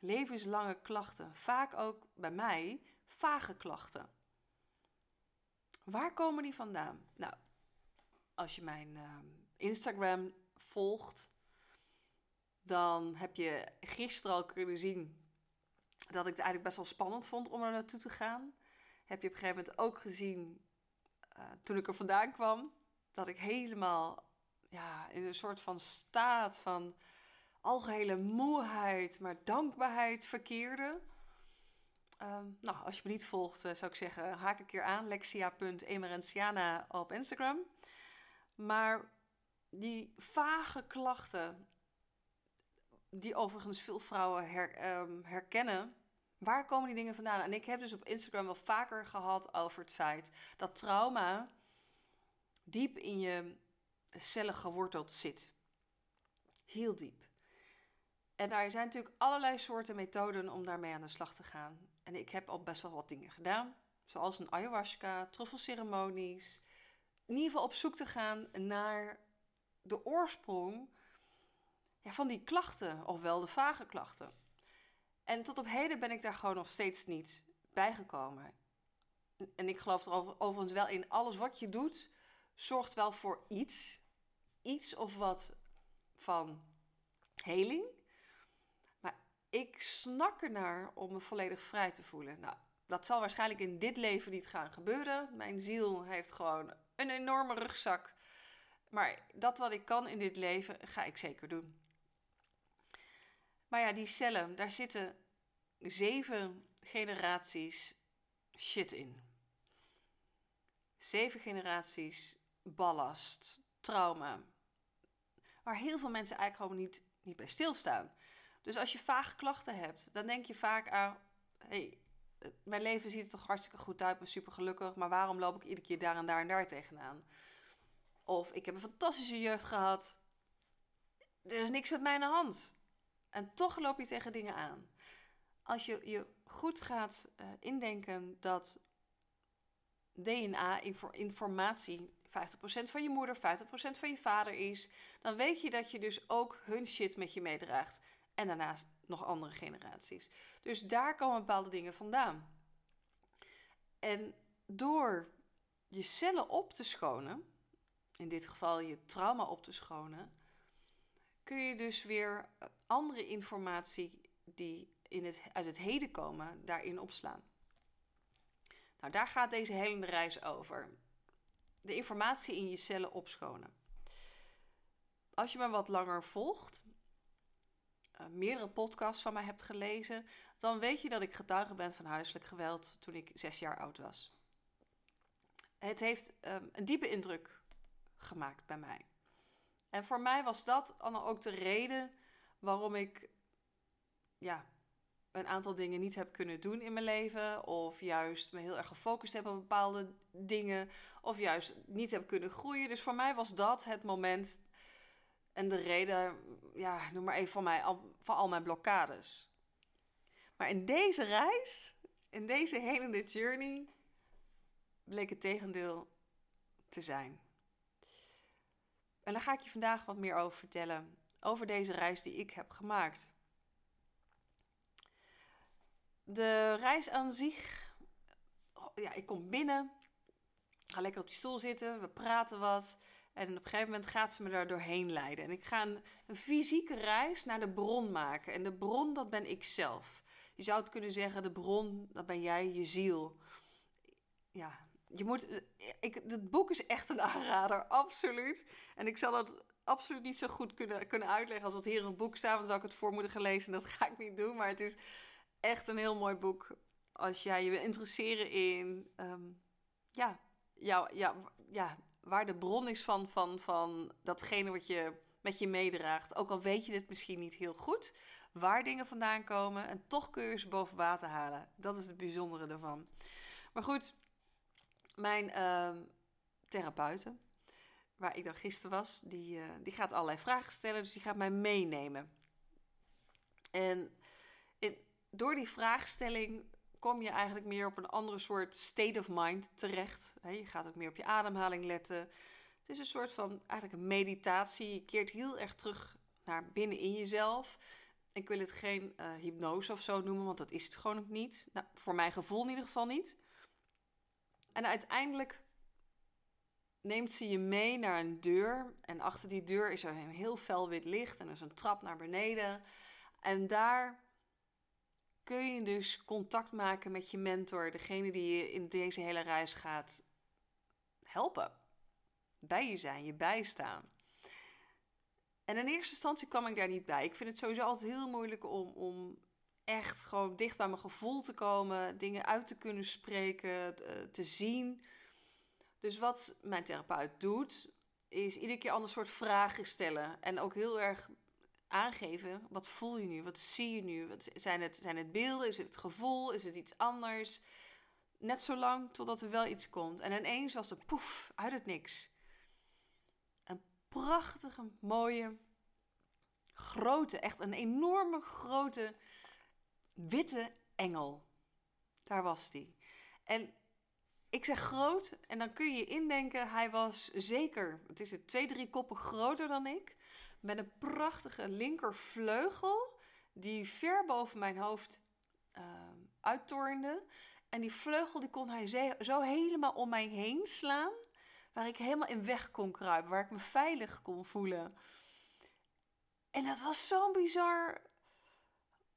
Levenslange 0.00 0.80
klachten, 0.82 1.34
vaak 1.34 1.76
ook 1.76 2.06
bij 2.14 2.30
mij 2.30 2.80
vage 3.16 3.56
klachten. 3.56 4.08
Waar 5.84 6.12
komen 6.12 6.42
die 6.42 6.54
vandaan? 6.54 7.06
Nou, 7.16 7.34
als 8.34 8.56
je 8.56 8.62
mijn 8.62 8.94
uh, 8.94 9.18
Instagram 9.56 10.34
volgt, 10.54 11.30
dan 12.62 13.14
heb 13.14 13.36
je 13.36 13.66
gisteren 13.80 14.36
al 14.36 14.44
kunnen 14.44 14.78
zien 14.78 15.24
dat 16.10 16.26
ik 16.26 16.36
het 16.36 16.44
eigenlijk 16.44 16.62
best 16.62 16.76
wel 16.76 16.84
spannend 16.84 17.26
vond 17.26 17.48
om 17.48 17.62
er 17.62 17.70
naartoe 17.70 18.00
te 18.00 18.08
gaan. 18.08 18.54
Heb 19.04 19.22
je 19.22 19.28
op 19.28 19.34
een 19.34 19.40
gegeven 19.40 19.62
moment 19.62 19.78
ook 19.78 19.98
gezien, 19.98 20.64
uh, 21.38 21.44
toen 21.62 21.76
ik 21.76 21.88
er 21.88 21.94
vandaan 21.94 22.32
kwam, 22.32 22.72
dat 23.14 23.28
ik 23.28 23.38
helemaal 23.38 24.24
ja, 24.68 25.08
in 25.10 25.26
een 25.26 25.34
soort 25.34 25.60
van 25.60 25.80
staat 25.80 26.58
van 26.58 26.94
algehele 27.60 28.16
moeheid, 28.16 29.20
maar 29.20 29.36
dankbaarheid 29.44 30.24
verkeerde. 30.24 31.00
Ehm, 32.16 32.46
nou, 32.60 32.76
als 32.84 32.96
je 32.96 33.02
me 33.04 33.10
niet 33.10 33.26
volgt, 33.26 33.64
uh, 33.64 33.74
zou 33.74 33.90
ik 33.90 33.96
zeggen, 33.96 34.32
haak 34.32 34.58
een 34.58 34.66
keer 34.66 34.82
aan. 34.82 35.08
Lexia.emerenciana 35.08 36.86
op 36.88 37.12
Instagram. 37.12 37.58
Maar 38.54 39.10
die 39.70 40.14
vage 40.16 40.84
klachten, 40.86 41.68
die 43.10 43.34
overigens 43.34 43.82
veel 43.82 43.98
vrouwen 43.98 44.74
ehm, 44.74 45.22
herkennen, 45.22 45.94
waar 46.38 46.66
komen 46.66 46.86
die 46.86 46.96
dingen 46.96 47.14
vandaan? 47.14 47.40
En 47.40 47.52
ik 47.52 47.64
heb 47.64 47.80
dus 47.80 47.92
op 47.92 48.04
Instagram 48.04 48.44
wel 48.44 48.54
vaker 48.54 49.06
gehad 49.06 49.54
over 49.54 49.80
het 49.80 49.92
feit 49.92 50.30
dat 50.56 50.74
trauma 50.74 51.50
diep 52.64 52.98
in 52.98 53.20
je 53.20 53.56
cellen 54.10 54.54
geworteld 54.54 55.12
zit. 55.12 55.52
Heel 56.64 56.96
diep. 56.96 57.24
En 58.36 58.48
daar 58.48 58.70
zijn 58.70 58.86
natuurlijk 58.86 59.14
allerlei 59.18 59.58
soorten 59.58 59.96
methoden 59.96 60.50
om 60.52 60.64
daarmee 60.64 60.94
aan 60.94 61.00
de 61.00 61.08
slag 61.08 61.34
te 61.34 61.42
gaan. 61.42 61.78
En 62.06 62.14
ik 62.14 62.30
heb 62.30 62.48
al 62.48 62.62
best 62.62 62.82
wel 62.82 62.90
wat 62.90 63.08
dingen 63.08 63.30
gedaan, 63.30 63.76
zoals 64.04 64.38
een 64.38 64.52
ayahuasca, 64.52 65.26
truffelceremonies. 65.26 66.62
In 67.24 67.34
ieder 67.34 67.50
geval 67.50 67.64
op 67.64 67.72
zoek 67.72 67.96
te 67.96 68.06
gaan 68.06 68.48
naar 68.52 69.20
de 69.82 70.04
oorsprong 70.04 70.88
ja, 72.02 72.12
van 72.12 72.28
die 72.28 72.44
klachten, 72.44 73.06
ofwel 73.06 73.40
de 73.40 73.46
vage 73.46 73.86
klachten. 73.86 74.32
En 75.24 75.42
tot 75.42 75.58
op 75.58 75.66
heden 75.66 76.00
ben 76.00 76.10
ik 76.10 76.22
daar 76.22 76.34
gewoon 76.34 76.54
nog 76.54 76.70
steeds 76.70 77.06
niet 77.06 77.44
bijgekomen. 77.72 78.54
En 79.56 79.68
ik 79.68 79.78
geloof 79.78 80.06
er 80.06 80.40
overigens 80.40 80.72
wel 80.72 80.88
in, 80.88 81.08
alles 81.08 81.36
wat 81.36 81.58
je 81.58 81.68
doet, 81.68 82.10
zorgt 82.54 82.94
wel 82.94 83.12
voor 83.12 83.44
iets. 83.48 84.00
Iets 84.62 84.96
of 84.96 85.16
wat 85.16 85.56
van 86.16 86.62
heling 87.34 87.95
ik 89.50 89.80
snak 89.82 90.42
ernaar 90.42 90.90
om 90.94 91.12
me 91.12 91.20
volledig 91.20 91.60
vrij 91.60 91.90
te 91.90 92.02
voelen. 92.02 92.40
Nou, 92.40 92.54
dat 92.86 93.06
zal 93.06 93.20
waarschijnlijk 93.20 93.60
in 93.60 93.78
dit 93.78 93.96
leven 93.96 94.32
niet 94.32 94.46
gaan 94.46 94.70
gebeuren. 94.70 95.36
Mijn 95.36 95.60
ziel 95.60 96.04
heeft 96.04 96.32
gewoon 96.32 96.72
een 96.96 97.10
enorme 97.10 97.54
rugzak. 97.54 98.14
Maar 98.88 99.18
dat 99.34 99.58
wat 99.58 99.72
ik 99.72 99.84
kan 99.84 100.08
in 100.08 100.18
dit 100.18 100.36
leven, 100.36 100.76
ga 100.88 101.04
ik 101.04 101.16
zeker 101.16 101.48
doen. 101.48 101.76
Maar 103.68 103.80
ja, 103.80 103.92
die 103.92 104.06
cellen, 104.06 104.54
daar 104.54 104.70
zitten 104.70 105.16
zeven 105.80 106.66
generaties 106.80 107.96
shit 108.56 108.92
in. 108.92 109.22
Zeven 110.96 111.40
generaties 111.40 112.38
ballast, 112.62 113.60
trauma. 113.80 114.40
Waar 115.62 115.76
heel 115.76 115.98
veel 115.98 116.10
mensen 116.10 116.36
eigenlijk 116.36 116.70
gewoon 116.70 116.86
niet, 116.86 117.02
niet 117.22 117.36
bij 117.36 117.46
stilstaan. 117.46 118.12
Dus 118.66 118.76
als 118.76 118.92
je 118.92 118.98
vage 118.98 119.36
klachten 119.36 119.76
hebt, 119.76 120.08
dan 120.12 120.26
denk 120.26 120.46
je 120.46 120.54
vaak 120.54 120.90
aan: 120.90 121.16
hey, 121.58 121.98
mijn 122.62 122.82
leven 122.82 123.10
ziet 123.10 123.24
er 123.24 123.30
toch 123.30 123.46
hartstikke 123.46 123.78
goed 123.78 124.02
uit, 124.02 124.12
ik 124.12 124.18
ben 124.18 124.28
super 124.28 124.52
gelukkig, 124.52 124.94
maar 124.94 125.08
waarom 125.08 125.38
loop 125.38 125.56
ik 125.56 125.64
iedere 125.64 125.86
keer 125.86 125.98
daar 125.98 126.16
en 126.16 126.26
daar 126.26 126.40
en 126.40 126.48
daar 126.48 126.68
tegenaan? 126.68 127.24
Of 128.24 128.52
ik 128.52 128.66
heb 128.66 128.74
een 128.74 128.80
fantastische 128.80 129.40
jeugd 129.40 129.64
gehad, 129.64 130.16
er 131.42 131.62
is 131.62 131.70
niks 131.70 131.90
met 131.90 132.00
mij 132.00 132.14
aan 132.14 132.20
de 132.20 132.26
hand. 132.26 132.74
En 133.30 133.54
toch 133.54 133.78
loop 133.78 133.98
je 133.98 134.06
tegen 134.06 134.32
dingen 134.32 134.54
aan. 134.54 134.88
Als 135.62 135.86
je 135.86 136.00
je 136.04 136.26
goed 136.44 136.80
gaat 136.80 137.28
uh, 137.40 137.46
indenken 137.60 138.36
dat 138.40 138.78
DNA-informatie 140.12 142.14
50% 142.26 142.28
van 142.82 143.02
je 143.02 143.08
moeder, 143.08 143.36
50% 143.36 143.40
van 143.70 144.10
je 144.10 144.16
vader 144.16 144.52
is, 144.52 144.90
dan 145.20 145.36
weet 145.36 145.60
je 145.60 145.70
dat 145.70 145.90
je 145.90 145.98
dus 145.98 146.28
ook 146.28 146.60
hun 146.64 146.86
shit 146.86 147.16
met 147.16 147.34
je 147.34 147.40
meedraagt. 147.40 148.00
En 148.36 148.46
daarnaast 148.46 148.86
nog 149.06 149.24
andere 149.24 149.52
generaties. 149.52 150.30
Dus 150.62 150.80
daar 150.80 151.14
komen 151.14 151.38
bepaalde 151.38 151.70
dingen 151.70 151.94
vandaan. 151.94 152.48
En 153.98 154.34
door 154.66 155.28
je 155.88 156.02
cellen 156.02 156.48
op 156.48 156.72
te 156.72 156.84
schonen, 156.84 157.44
in 158.16 158.28
dit 158.28 158.48
geval 158.48 158.80
je 158.80 159.04
trauma 159.04 159.44
op 159.44 159.62
te 159.62 159.72
schonen, 159.72 160.32
kun 161.42 161.58
je 161.58 161.76
dus 161.76 162.04
weer 162.04 162.48
andere 162.86 163.26
informatie 163.26 164.20
die 164.44 164.94
in 165.08 165.24
het, 165.24 165.42
uit 165.52 165.66
het 165.66 165.78
heden 165.78 166.10
komen, 166.10 166.64
daarin 166.64 167.00
opslaan. 167.00 167.42
Nou, 169.00 169.12
daar 169.12 169.28
gaat 169.28 169.50
deze 169.50 169.72
helende 169.72 170.06
reis 170.06 170.42
over. 170.42 170.90
De 171.80 171.94
informatie 171.94 172.56
in 172.56 172.70
je 172.70 172.76
cellen 172.76 173.12
opschonen. 173.12 173.74
Als 175.34 175.52
je 175.52 175.58
me 175.58 175.68
wat 175.68 175.88
langer 175.88 176.22
volgt, 176.22 176.82
uh, 178.20 178.26
meerdere 178.26 178.68
podcasts 178.68 179.22
van 179.22 179.32
mij 179.32 179.44
hebt 179.44 179.62
gelezen, 179.62 180.26
dan 180.58 180.78
weet 180.78 181.02
je 181.02 181.08
dat 181.08 181.22
ik 181.22 181.34
getuige 181.34 181.74
ben 181.74 181.92
van 181.92 182.04
huiselijk 182.04 182.44
geweld 182.44 182.96
toen 183.00 183.14
ik 183.14 183.30
zes 183.34 183.58
jaar 183.58 183.78
oud 183.78 183.98
was. 183.98 184.34
Het 185.78 186.00
heeft 186.00 186.32
um, 186.40 186.68
een 186.72 186.84
diepe 186.84 187.08
indruk 187.08 187.60
gemaakt 188.16 188.66
bij 188.66 188.78
mij. 188.78 189.06
En 189.90 190.04
voor 190.04 190.20
mij 190.20 190.42
was 190.42 190.64
dat 190.64 190.94
dan 190.98 191.22
ook 191.22 191.42
de 191.42 191.50
reden 191.50 192.10
waarom 192.58 192.94
ik 192.94 193.28
ja, 194.38 194.66
een 195.32 195.46
aantal 195.46 195.74
dingen 195.74 196.00
niet 196.00 196.14
heb 196.14 196.32
kunnen 196.32 196.60
doen 196.60 196.80
in 196.80 196.92
mijn 196.92 197.04
leven. 197.04 197.66
Of 197.66 198.00
juist 198.00 198.52
me 198.52 198.60
heel 198.60 198.76
erg 198.76 198.88
gefocust 198.88 199.32
heb 199.32 199.46
op 199.46 199.54
bepaalde 199.54 200.14
dingen. 200.30 200.90
Of 201.20 201.38
juist 201.38 201.74
niet 201.86 202.10
heb 202.10 202.26
kunnen 202.26 202.50
groeien. 202.50 202.88
Dus 202.88 203.02
voor 203.02 203.14
mij 203.14 203.34
was 203.34 203.54
dat 203.54 203.84
het 203.84 204.02
moment 204.02 204.60
en 205.56 205.68
de 205.68 205.76
reden, 205.76 206.36
ja, 206.74 207.10
noem 207.12 207.24
maar 207.24 207.34
even 207.34 207.52
van, 207.52 207.62
mij, 207.62 207.82
van 208.22 208.36
al 208.36 208.48
mijn 208.48 208.62
blokkades. 208.62 209.50
Maar 210.56 210.70
in 210.70 210.84
deze 210.84 211.24
reis, 211.24 211.96
in 212.30 212.46
deze 212.46 212.80
hele 212.80 213.24
journey, 213.24 213.88
bleek 215.04 215.30
het 215.30 215.40
tegendeel 215.40 216.08
te 216.88 217.00
zijn. 217.00 217.40
En 219.22 219.32
daar 219.32 219.42
ga 219.42 219.52
ik 219.52 219.60
je 219.60 219.70
vandaag 219.70 220.04
wat 220.04 220.16
meer 220.16 220.34
over 220.34 220.58
vertellen. 220.58 221.18
Over 221.40 221.66
deze 221.66 221.92
reis 221.92 222.22
die 222.22 222.34
ik 222.34 222.50
heb 222.50 222.70
gemaakt. 222.70 223.30
De 226.24 226.74
reis 226.74 227.10
aan 227.10 227.32
zich. 227.32 227.92
Ja, 228.94 229.12
ik 229.12 229.26
kom 229.26 229.50
binnen. 229.50 229.92
Ga 230.86 231.00
lekker 231.00 231.20
op 231.20 231.26
die 231.26 231.36
stoel 231.36 231.58
zitten. 231.58 232.00
We 232.00 232.08
praten 232.08 232.60
wat. 232.60 232.98
En 233.36 233.48
op 233.48 233.64
een 233.64 233.70
gegeven 233.70 233.90
moment 233.90 234.06
gaat 234.06 234.32
ze 234.32 234.42
me 234.42 234.50
daar 234.50 234.66
doorheen 234.66 235.12
leiden. 235.12 235.44
En 235.44 235.50
ik 235.50 235.64
ga 235.64 235.86
een, 236.26 236.36
fysieke 236.36 236.94
reis 236.94 237.44
naar 237.44 237.60
de 237.60 237.72
bron 237.72 238.10
maken. 238.10 238.52
En 238.52 238.62
de 238.62 238.72
bron, 238.72 239.14
dat 239.14 239.30
ben 239.30 239.50
ik 239.50 239.64
zelf. 239.64 240.22
Je 240.54 240.62
zou 240.62 240.80
het 240.80 240.88
kunnen 240.88 241.12
zeggen, 241.12 241.42
de 241.42 241.52
bron, 241.52 242.08
dat 242.12 242.26
ben 242.26 242.40
jij, 242.40 242.72
je 242.72 242.84
ziel. 242.84 243.36
Ja, 244.50 244.88
je 245.06 245.24
moet... 245.24 245.62
Ik, 246.00 246.14
het 246.14 246.50
boek 246.50 246.70
is 246.70 246.86
echt 246.86 247.08
een 247.08 247.20
aanrader, 247.20 247.84
absoluut. 248.02 248.64
En 248.94 249.06
ik 249.06 249.18
zal 249.18 249.32
dat 249.32 249.62
absoluut 249.84 250.22
niet 250.22 250.38
zo 250.38 250.48
goed 250.48 250.74
kunnen, 250.74 251.06
kunnen 251.06 251.28
uitleggen 251.28 251.64
als 251.64 251.74
wat 251.74 251.84
hier 251.84 251.98
in 251.98 252.06
het 252.06 252.16
boek 252.16 252.36
staat. 252.36 252.56
Dan 252.56 252.66
zou 252.66 252.78
ik 252.78 252.84
het 252.84 252.94
voor 252.94 253.12
moeten 253.12 253.30
gelezen. 253.30 253.72
Dat 253.72 253.84
ga 253.84 254.06
ik 254.06 254.18
niet 254.18 254.36
doen. 254.36 254.56
Maar 254.56 254.68
het 254.68 254.80
is 254.80 254.96
echt 255.60 255.88
een 255.88 255.98
heel 255.98 256.16
mooi 256.16 256.34
boek. 256.34 256.76
Als 257.12 257.42
jij 257.42 257.64
je 257.64 257.70
wil 257.70 257.82
interesseren 257.82 258.50
in... 258.50 259.10
Um, 259.16 259.62
ja, 260.10 260.40
ja, 260.74 261.10
ja, 261.12 261.34
ja, 261.70 261.98
waar 262.26 262.46
de 262.46 262.54
bron 262.54 262.88
is 262.88 263.04
van, 263.04 263.28
van, 263.28 263.58
van 263.58 264.12
datgene 264.22 264.70
wat 264.70 264.86
je 264.86 265.12
met 265.40 265.58
je 265.58 265.68
meedraagt. 265.68 266.36
Ook 266.36 266.50
al 266.50 266.60
weet 266.60 266.86
je 266.86 266.92
het 266.92 267.08
misschien 267.08 267.38
niet 267.38 267.54
heel 267.54 267.74
goed, 267.74 268.14
waar 268.52 268.84
dingen 268.84 269.06
vandaan 269.06 269.44
komen. 269.44 269.88
En 269.88 270.06
toch 270.06 270.30
kun 270.30 270.44
je 270.44 270.58
ze 270.58 270.68
boven 270.68 270.96
water 270.96 271.28
halen. 271.28 271.68
Dat 271.76 271.96
is 271.96 272.06
het 272.06 272.16
bijzondere 272.16 272.66
ervan. 272.66 273.06
Maar 273.72 273.82
goed, 273.82 274.14
mijn 275.14 275.48
uh, 275.48 275.90
therapeute, 276.68 277.36
waar 278.16 278.36
ik 278.36 278.44
dan 278.44 278.54
gisteren 278.54 278.90
was, 278.96 279.20
die, 279.24 279.58
uh, 279.58 279.64
die 279.82 279.92
gaat 279.92 280.12
allerlei 280.12 280.38
vragen 280.38 280.72
stellen. 280.72 281.02
Dus 281.02 281.12
die 281.12 281.22
gaat 281.22 281.36
mij 281.36 281.50
meenemen. 281.50 282.30
En 283.70 284.16
door 285.30 285.54
die 285.54 285.68
vraagstelling 285.68 286.64
kom 287.06 287.22
je 287.22 287.30
eigenlijk 287.30 287.66
meer 287.66 287.86
op 287.86 287.96
een 287.96 288.06
andere 288.06 288.38
soort 288.38 288.74
state 288.74 289.18
of 289.18 289.28
mind 289.28 289.70
terecht. 289.74 290.34
je 290.42 290.66
gaat 290.66 290.86
ook 290.86 290.94
meer 290.94 291.08
op 291.08 291.16
je 291.16 291.24
ademhaling 291.24 291.84
letten. 291.84 292.16
Het 292.78 292.88
is 292.88 292.98
een 292.98 293.06
soort 293.06 293.32
van 293.32 293.62
eigenlijk 293.66 294.00
een 294.00 294.06
meditatie. 294.06 294.94
Je 294.94 295.04
keert 295.04 295.30
heel 295.30 295.58
erg 295.58 295.74
terug 295.74 296.16
naar 296.44 296.70
binnen 296.72 296.98
in 296.98 297.12
jezelf. 297.12 297.78
Ik 298.32 298.48
wil 298.48 298.58
het 298.58 298.72
geen 298.72 299.14
uh, 299.20 299.34
hypnose 299.34 299.92
of 299.92 300.00
zo 300.00 300.20
noemen, 300.20 300.44
want 300.44 300.58
dat 300.58 300.70
is 300.70 300.84
het 300.84 300.96
gewoon 300.96 301.18
ook 301.18 301.28
niet. 301.28 301.68
Nou, 301.72 301.86
voor 301.94 302.14
mijn 302.14 302.32
gevoel 302.32 302.62
in 302.62 302.68
ieder 302.68 302.84
geval 302.84 303.06
niet. 303.06 303.36
En 304.72 304.86
uiteindelijk 304.86 305.60
neemt 307.00 307.32
ze 307.32 307.48
je 307.48 307.58
mee 307.58 307.98
naar 307.98 308.20
een 308.20 308.40
deur. 308.40 308.94
En 309.00 309.20
achter 309.20 309.48
die 309.48 309.64
deur 309.64 309.92
is 309.92 310.04
er 310.04 310.10
een 310.10 310.28
heel 310.28 310.56
fel 310.56 310.88
wit 310.88 311.04
licht 311.04 311.40
en 311.40 311.46
er 311.46 311.52
is 311.52 311.60
een 311.60 311.74
trap 311.74 312.02
naar 312.02 312.16
beneden. 312.16 312.82
En 313.40 313.66
daar 313.66 314.24
kun 315.46 315.74
je 315.74 315.82
dus 315.82 316.24
contact 316.24 316.72
maken 316.72 317.10
met 317.10 317.30
je 317.30 317.38
mentor, 317.38 317.90
degene 317.90 318.30
die 318.30 318.56
je 318.56 318.72
in 318.72 318.88
deze 318.88 319.20
hele 319.20 319.40
reis 319.40 319.74
gaat 319.74 320.22
helpen. 321.22 321.72
Bij 322.58 322.88
je 322.90 322.96
zijn, 322.96 323.24
je 323.24 323.34
bijstaan. 323.34 324.10
En 325.64 325.76
in 325.76 325.86
eerste 325.86 326.12
instantie 326.12 326.48
kwam 326.48 326.66
ik 326.66 326.76
daar 326.76 326.88
niet 326.88 327.04
bij. 327.04 327.24
Ik 327.24 327.34
vind 327.34 327.48
het 327.48 327.58
sowieso 327.58 327.82
altijd 327.82 328.12
heel 328.12 328.30
moeilijk 328.30 328.64
om, 328.64 328.92
om 328.92 329.38
echt 329.84 330.24
gewoon 330.24 330.56
dicht 330.56 330.76
bij 330.76 330.88
mijn 330.88 331.00
gevoel 331.00 331.42
te 331.42 331.54
komen, 331.54 332.18
dingen 332.18 332.46
uit 332.46 332.66
te 332.66 332.78
kunnen 332.78 333.04
spreken, 333.04 333.94
te 334.32 334.44
zien. 334.44 335.04
Dus 335.98 336.18
wat 336.18 336.58
mijn 336.62 336.84
therapeut 336.84 337.40
doet, 337.40 337.90
is 338.28 338.56
iedere 338.56 338.78
keer 338.78 338.90
ander 338.90 339.10
soort 339.10 339.28
vragen 339.28 339.86
stellen. 339.86 340.40
En 340.40 340.60
ook 340.60 340.74
heel 340.74 341.00
erg 341.00 341.30
aangeven. 341.88 342.66
Wat 342.70 342.88
voel 342.88 343.18
je 343.18 343.26
nu? 343.26 343.42
Wat 343.42 343.58
zie 343.58 343.94
je 343.94 344.02
nu? 344.02 344.28
Wat, 344.28 344.48
zijn, 344.54 344.80
het, 344.80 344.96
zijn 344.96 345.16
het 345.16 345.32
beelden? 345.32 345.66
Is 345.66 345.76
het 345.78 345.86
het 345.86 345.96
gevoel? 345.96 346.52
Is 346.52 346.64
het 346.64 346.76
iets 346.76 346.98
anders? 346.98 347.62
Net 348.38 348.60
zo 348.60 348.76
lang 348.76 349.12
totdat 349.12 349.40
er 349.40 349.50
wel 349.50 349.66
iets 349.66 349.88
komt. 349.88 350.20
En 350.20 350.32
ineens 350.32 350.74
was 350.74 350.90
het 350.90 351.06
poef, 351.06 351.52
uit 351.54 351.72
het 351.72 351.86
niks. 351.86 352.30
Een 353.64 353.82
prachtige, 354.08 354.90
mooie, 355.00 355.56
grote, 356.74 357.38
echt 357.38 357.60
een 357.60 357.72
enorme 357.72 358.40
grote 358.40 359.14
witte 360.14 360.72
engel. 360.94 361.46
Daar 362.24 362.42
was 362.42 362.70
die. 362.70 362.96
En 363.44 363.74
ik 364.50 364.64
zeg 364.64 364.78
groot, 364.78 365.38
en 365.46 365.58
dan 365.58 365.72
kun 365.72 365.94
je 365.94 366.04
indenken, 366.04 366.70
hij 366.70 366.90
was 366.90 367.30
zeker, 367.32 368.02
het 368.06 368.20
is 368.20 368.30
het 368.30 368.48
twee, 368.48 368.66
drie 368.66 368.90
koppen 368.90 369.16
groter 369.16 369.68
dan 369.68 369.86
ik 369.86 370.16
met 370.60 370.78
een 370.78 370.92
prachtige 370.98 371.68
linkervleugel 371.68 373.18
die 373.52 373.88
ver 373.88 374.24
boven 374.24 374.58
mijn 374.58 374.78
hoofd 374.78 375.20
uh, 375.78 375.82
uittornde. 376.40 377.22
En 377.68 377.80
die 377.80 377.92
vleugel 377.92 378.40
die 378.40 378.50
kon 378.50 378.68
hij 378.68 378.86
zo 379.20 379.40
helemaal 379.40 379.92
om 379.92 380.08
mij 380.08 380.26
heen 380.26 380.66
slaan, 380.66 381.12
waar 381.72 381.86
ik 381.86 381.96
helemaal 381.96 382.28
in 382.28 382.44
weg 382.44 382.70
kon 382.70 382.90
kruipen, 382.90 383.30
waar 383.30 383.44
ik 383.44 383.50
me 383.50 383.58
veilig 383.58 384.22
kon 384.22 384.44
voelen. 384.44 384.96
En 386.50 386.64
dat 386.64 386.80
was 386.80 387.06
zo'n 387.06 387.32
bizar. 387.32 388.02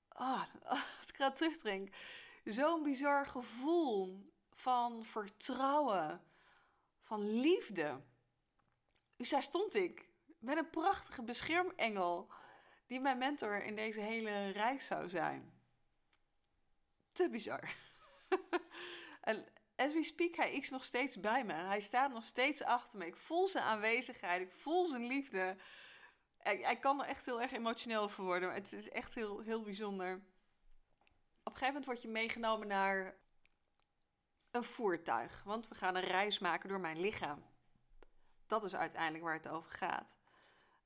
Ah, 0.07 0.43
als 0.99 1.07
ik 1.07 1.19
eraan 1.19 1.33
terugdrink. 1.33 1.95
Zo'n 2.43 2.83
bizar 2.83 3.25
gevoel 3.25 4.31
van 4.51 5.05
vertrouwen, 5.05 6.23
van 7.01 7.39
liefde. 7.39 8.01
Dus 9.15 9.29
daar 9.29 9.43
stond 9.43 9.75
ik 9.75 10.08
met 10.39 10.57
een 10.57 10.69
prachtige 10.69 11.23
beschermengel 11.23 12.31
die 12.87 12.99
mijn 12.99 13.17
mentor 13.17 13.63
in 13.63 13.75
deze 13.75 14.01
hele 14.01 14.49
reis 14.49 14.85
zou 14.85 15.09
zijn. 15.09 15.53
Te 17.11 17.29
bizar. 17.29 17.75
en 19.21 19.45
as 19.75 19.93
we 19.93 20.03
speak, 20.03 20.35
hij 20.35 20.53
is 20.53 20.69
nog 20.69 20.83
steeds 20.83 21.19
bij 21.19 21.43
me. 21.43 21.53
Hij 21.53 21.79
staat 21.79 22.11
nog 22.11 22.23
steeds 22.23 22.63
achter 22.63 22.99
me. 22.99 23.05
Ik 23.05 23.15
voel 23.15 23.47
zijn 23.47 23.63
aanwezigheid. 23.63 24.41
Ik 24.41 24.51
voel 24.51 24.87
zijn 24.87 25.07
liefde. 25.07 25.57
Hij, 26.37 26.77
kan 26.79 27.01
er 27.01 27.07
echt 27.07 27.25
heel 27.25 27.41
erg 27.41 27.51
emotioneel 27.51 28.01
over 28.01 28.23
worden. 28.23 28.53
Het 28.53 28.73
is 28.73 28.89
echt 28.89 29.15
heel, 29.15 29.39
heel 29.39 29.61
bijzonder. 29.61 30.13
Op 30.13 30.21
een 31.43 31.51
gegeven 31.51 31.67
moment 31.67 31.85
word 31.85 32.01
je 32.01 32.07
meegenomen 32.07 32.67
naar 32.67 33.15
een 34.51 34.63
voertuig. 34.63 35.43
Want 35.43 35.67
we 35.67 35.75
gaan 35.75 35.95
een 35.95 36.01
reis 36.01 36.39
maken 36.39 36.69
door 36.69 36.79
mijn 36.79 36.99
lichaam. 36.99 37.45
Dat 38.47 38.63
is 38.63 38.75
uiteindelijk 38.75 39.23
waar 39.23 39.33
het 39.33 39.47
over 39.47 39.71
gaat. 39.71 40.15